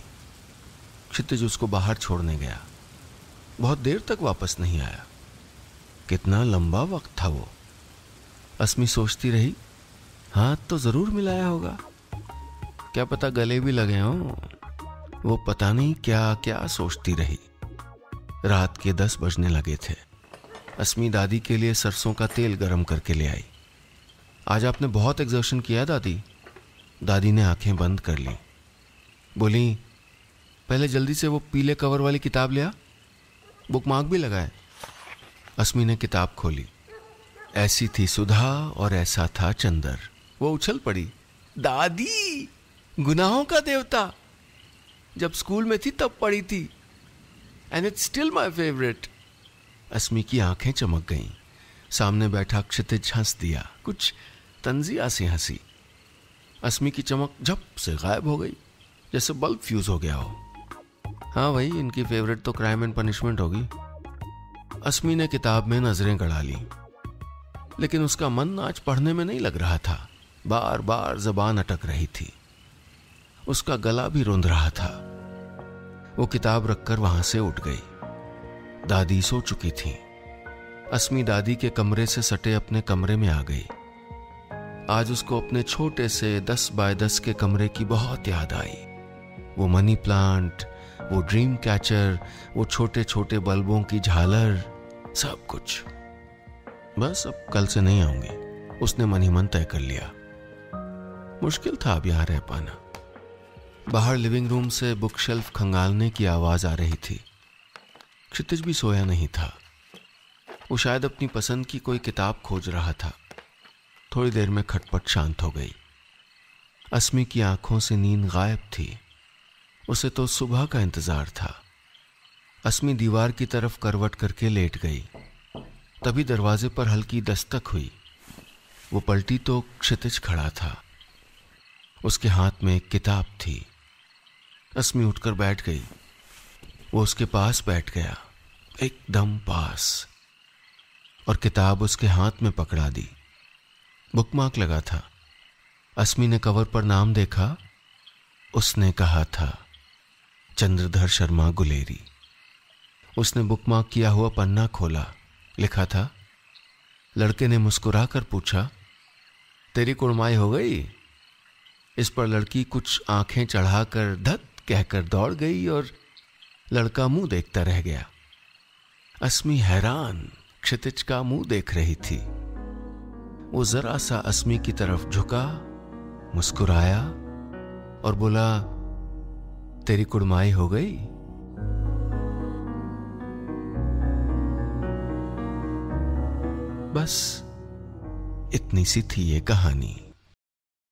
क्षितिज 1.11 1.43
उसको 1.43 1.67
बाहर 1.67 1.95
छोड़ने 1.95 2.37
गया। 2.37 2.61
बहुत 3.61 3.77
देर 3.77 3.99
तक 3.99 4.17
वापस 4.21 4.57
नहीं 4.59 4.81
आया। 4.81 5.05
कितना 6.09 6.43
लंबा 6.43 6.81
वक्त 6.81 7.09
था 7.21 7.27
वो। 7.27 7.49
अस्मी 8.61 8.87
सोचती 8.87 9.29
रही, 9.31 9.53
हाथ 10.33 10.55
तो 10.69 10.77
ज़रूर 10.77 11.09
मिलाया 11.09 11.47
होगा। 11.47 11.77
क्या 12.93 13.05
पता 13.05 13.29
गले 13.29 13.59
भी 13.59 13.71
लगे 13.71 13.99
हो? 13.99 14.37
वो 15.25 15.37
पता 15.47 15.73
नहीं 15.73 15.95
क्या 15.95 16.33
क्या 16.33 16.67
सोचती 16.67 17.13
रही। 17.13 17.39
रात 18.45 18.77
के 18.77 18.93
दस 18.93 19.17
बजने 19.21 19.49
लगे 19.49 19.75
थे। 19.75 19.95
अस्मी 20.79 21.09
दादी 21.09 21.39
के 21.39 21.57
लिए 21.57 21.73
सरसों 21.73 22.13
का 22.13 22.27
तेल 22.27 22.55
गरम 22.55 22.83
करके 22.83 23.13
ले 23.13 23.27
आई। 23.27 23.43
आज 24.47 24.65
आपने 24.65 24.87
बहुत 24.87 25.21
एग्जर्शन 25.21 25.59
किया 25.59 25.85
दादी। 25.85 26.23
दादी 27.03 27.31
ने 27.31 27.43
आँखें 27.43 27.75
बंद 27.75 27.99
कर 27.99 28.17
ली। 28.17 28.35
बोली, 29.37 29.77
पहले 30.69 30.87
जल्दी 30.87 31.13
से 31.13 31.27
वो 31.27 31.39
पीले 31.39 31.75
कवर 31.75 32.01
वाली 32.01 32.19
किताब 32.19 32.51
लिया 32.51 32.73
बुक 33.71 33.87
मार्क 33.87 34.07
भी 34.07 34.17
लगाए। 34.17 34.51
अस्मी 35.59 35.85
ने 35.85 35.95
किताब 35.95 36.33
खोली। 36.37 36.65
ऐसी 37.55 37.87
थी 37.99 38.07
सुधा 38.07 38.67
और 38.67 38.93
ऐसा 38.93 39.27
था 39.27 39.51
चंदर। 39.51 39.99
वो 40.41 40.51
उछल 40.51 40.77
पड़ी। 40.77 41.11
दादी, 41.59 42.49
गुनाहों 42.99 43.43
का 43.43 43.59
देवता। 43.59 44.13
जब 45.17 45.31
स्कूल 45.31 45.65
में 45.65 45.79
थी 45.79 45.91
तब 45.91 46.15
पढ़ी 46.21 46.41
थी। 46.41 46.69
And 47.71 47.85
it's 47.85 48.03
still 48.03 48.31
my 48.31 48.49
favourite 48.49 49.07
Asmi 49.91 50.23
की 50.23 50.39
आँखें 50.39 50.71
चमक 50.71 51.09
गईं। 51.09 51.29
सामने 51.89 52.27
बैठा 52.27 52.61
क्षितिज 52.61 53.11
हंस 53.15 53.37
दिया। 53.41 53.69
कुछ 53.83 54.13
तंजिया 54.63 55.09
से 55.09 55.25
हँसी। 55.25 55.59
अस्मी 56.63 56.91
की 56.91 57.01
चमक 57.01 57.33
झप 57.43 57.61
से 57.77 57.95
गायब 57.95 58.27
हो 58.27 58.37
गई, 58.37 58.53
जैसे 59.13 59.33
बल्ब 59.33 59.59
फ्यूज 59.59 59.89
हो 59.89 59.99
गया 59.99 60.15
हो। 60.15 60.35
हाँ 61.07 61.53
भाई, 61.53 61.67
इनकी 61.67 62.03
फेवरेट 62.03 62.41
तो 62.41 62.51
क्राइम 62.51 62.83
एंड 62.83 62.93
पनिशमेंट 62.93 63.39
होगी। 63.39 63.67
अस्मी 64.85 65.15
ने 65.15 65.27
किताब 65.27 65.67
में 65.67 65.79
नज़रें 65.79 66.19
गड़ा 66.19 66.41
ली। 66.41 66.57
लेकिन 67.79 68.03
उसका 68.03 68.29
मन 68.29 68.59
आज 68.59 68.79
पढ़ने 68.79 69.13
में 69.13 69.25
नहीं 69.25 69.39
लग 69.39 69.57
रहा 69.57 69.77
था। 69.77 70.09
बार 70.47 70.81
बार 70.81 71.19
जबान 71.19 71.57
अटक 71.57 71.79
रही 71.85 72.07
थी। 72.07 72.33
उसका 73.47 73.75
गला 73.75 74.07
भी 74.07 74.23
रोंद 74.23 74.47
रहा 74.47 74.69
था। 74.69 75.11
वो 76.19 76.25
किताब 76.25 76.71
रखकर 76.71 76.99
वहाँ 76.99 77.21
से 77.21 77.39
उठ 77.39 77.59
गई। 77.67 77.79
दादी 78.87 79.21
सो 79.21 79.41
चुकी 79.41 79.71
थी। 79.71 79.97
अस्मी 80.93 81.23
दादी 81.23 81.55
के 81.55 81.69
कमरे 81.69 82.05
से 82.05 82.21
सटे 82.21 82.53
अपने 82.53 82.81
कमरे 82.81 83.15
में 83.15 83.29
आ 83.29 83.43
गई। 83.43 83.65
आज 84.89 85.11
उसको 85.11 85.41
अपने 85.41 85.63
छोटे 85.63 86.09
से 86.09 86.41
दस 86.41 86.69
बाय 86.73 86.95
दस 86.95 87.19
के 87.19 87.33
कमरे 87.33 87.67
की 87.67 87.85
बहुत 87.85 88.27
याद 88.27 88.53
आई। 88.53 88.75
वो 89.57 89.67
मनी 89.67 89.95
प्लांट, 89.95 90.63
वो 91.11 91.21
ड्रीम 91.21 91.55
कैचर, 91.55 92.19
वो 92.57 92.65
छोटे 92.65 93.03
छोटे 93.03 93.39
बल्बों 93.39 93.83
की 93.83 93.99
झालर, 93.99 94.63
सब 95.15 95.45
कुछ। 95.45 95.83
बस 96.99 97.23
अब 97.27 97.45
कल 97.53 97.65
से 97.67 97.81
नहीं 97.81 98.01
आऊँगी। 98.01 98.79
उसने 98.79 99.05
मन 99.05 99.21
ही 99.21 99.29
मन 99.29 99.47
तय 99.47 99.63
कर 99.63 99.79
लिया। 99.79 100.11
मुश्किल 101.43 101.75
था 101.75 101.93
अब 101.93 102.05
यहाँ 102.05 102.25
रह 102.25 102.39
पाना। 102.39 102.77
बाहर 103.91 104.17
लिविंग 104.17 104.47
रूम 104.49 104.69
से 104.69 104.93
बुक 104.93 105.17
शेल्फ 105.17 105.51
खंगालने 105.55 106.09
की 106.09 106.25
आवाज़ 106.25 106.67
आ 106.67 106.73
रही 106.73 106.93
थी। 106.93 107.19
क्षितिज 108.31 108.61
भी 108.61 108.73
सोया 108.73 109.05
नहीं 109.05 109.27
था। 109.27 109.53
वो 110.71 110.77
शायद 110.77 111.05
अपनी 111.05 111.27
पसंद 111.27 111.65
की 111.65 111.79
कोई 111.79 111.97
किताब 111.97 112.41
खोज 112.45 112.69
रहा 112.69 112.93
था। 112.93 113.11
थोड़ी 114.15 114.31
देर 114.31 114.49
में 114.49 114.63
खटपट 114.63 115.07
शांत 115.07 115.41
हो 115.41 115.49
गई। 115.49 115.75
अस्मी 116.93 117.25
की 117.25 117.41
आँखों 117.41 117.79
से 117.79 117.95
नींद 117.95 118.25
गायब 118.25 118.59
थी। 118.59 118.99
उसे 119.89 120.09
तो 120.09 120.27
सुबह 120.27 120.65
का 120.65 120.81
इंतज़ार 120.81 121.29
था। 121.29 121.55
अस्मी 122.65 122.93
दीवार 122.93 123.31
की 123.31 123.45
तरफ़ 123.45 123.79
करवट 123.79 124.15
करके 124.15 124.49
लेट 124.49 124.77
गई। 124.77 125.03
तभी 126.03 126.23
दरवाजे 126.23 126.69
पर 126.69 126.87
हल्की 126.87 127.21
दस्तक 127.21 127.63
हुई। 127.67 127.91
वो 128.93 128.99
पलटी 128.99 129.37
तो 129.37 129.65
क्षितिज 129.79 130.19
खड़ा 130.19 130.49
था। 130.49 130.83
उसके 132.05 132.27
हाथ 132.27 132.51
में 132.63 132.75
एक 132.75 132.89
किताब 132.89 133.25
थी। 133.25 133.65
अस्मी 134.77 135.03
उठकर 135.03 135.31
बैठ 135.31 135.63
गई। 135.63 135.83
वो 136.93 137.03
उसके 137.03 137.25
पास 137.25 137.63
बैठ 137.65 137.91
गया। 137.91 138.17
एकदम 138.83 139.37
पास। 139.37 140.07
और 141.27 141.37
किताब 141.37 141.81
उसके 141.81 142.07
हाथ 142.07 142.31
में 142.43 142.51
पकड़ा 142.51 142.89
दी। 142.89 143.09
बुकमार्क 144.15 144.57
लगा 144.57 144.81
था। 144.81 145.09
अस्मी 145.97 146.27
ने 146.27 146.39
कवर 146.39 146.65
पर 146.65 146.83
नाम 146.83 147.13
देखा। 147.13 147.57
उसने 148.55 148.91
कहा 148.91 149.23
था, 149.23 149.65
चंद्रधर 150.57 151.07
शर्मा 151.07 151.51
गुलेरी। 151.51 151.99
उसने 153.17 153.43
बुकमार्क 153.43 153.89
किया 153.93 154.09
हुआ 154.09 154.29
पन्ना 154.29 154.67
खोला। 154.67 155.13
लिखा 155.59 155.85
था। 155.85 156.11
लड़के 157.17 157.47
ने 157.47 157.57
मुस्कुराकर 157.57 158.23
पूछा, 158.23 158.69
तेरी 159.75 159.93
कुड़माई 159.93 160.35
हो 160.35 160.51
गई? 160.51 160.89
इस 161.97 162.09
पर 162.09 162.27
लड़की 162.27 162.63
कुछ 162.63 163.01
आँखें 163.09 163.45
चढ़ाकर 163.45 164.15
धत 164.15 164.43
कहकर 164.67 165.03
दौड़ 165.03 165.33
गई 165.33 165.67
और 165.67 165.87
लड़का 166.73 167.07
मुँह 167.07 167.29
देखता 167.29 167.63
रह 167.63 167.81
गया। 167.81 168.05
अस्मी 169.21 169.57
हैरान, 169.57 170.31
क्षितिज 170.61 171.01
का 171.01 171.23
मुँह 171.23 171.45
देख 171.47 171.73
रही 171.73 171.95
थी। 171.95 172.17
वो 173.51 173.65
जरा 173.65 173.97
सा 173.97 174.17
अस्मी 174.17 174.59
की 174.59 174.71
तरफ़ 174.71 175.09
झुका, 175.09 175.61
मुस्कुराया 176.35 177.01
और 178.05 178.15
बोला, 178.15 178.59
तेरी 179.87 180.03
कुड़माई 180.03 180.51
हो 180.51 180.69
गई? 180.69 180.97
बस 186.95 187.43
इतनी 188.53 188.85
सी 188.85 189.01
थी 189.01 189.21
ये 189.21 189.39
कहानी। 189.39 190.04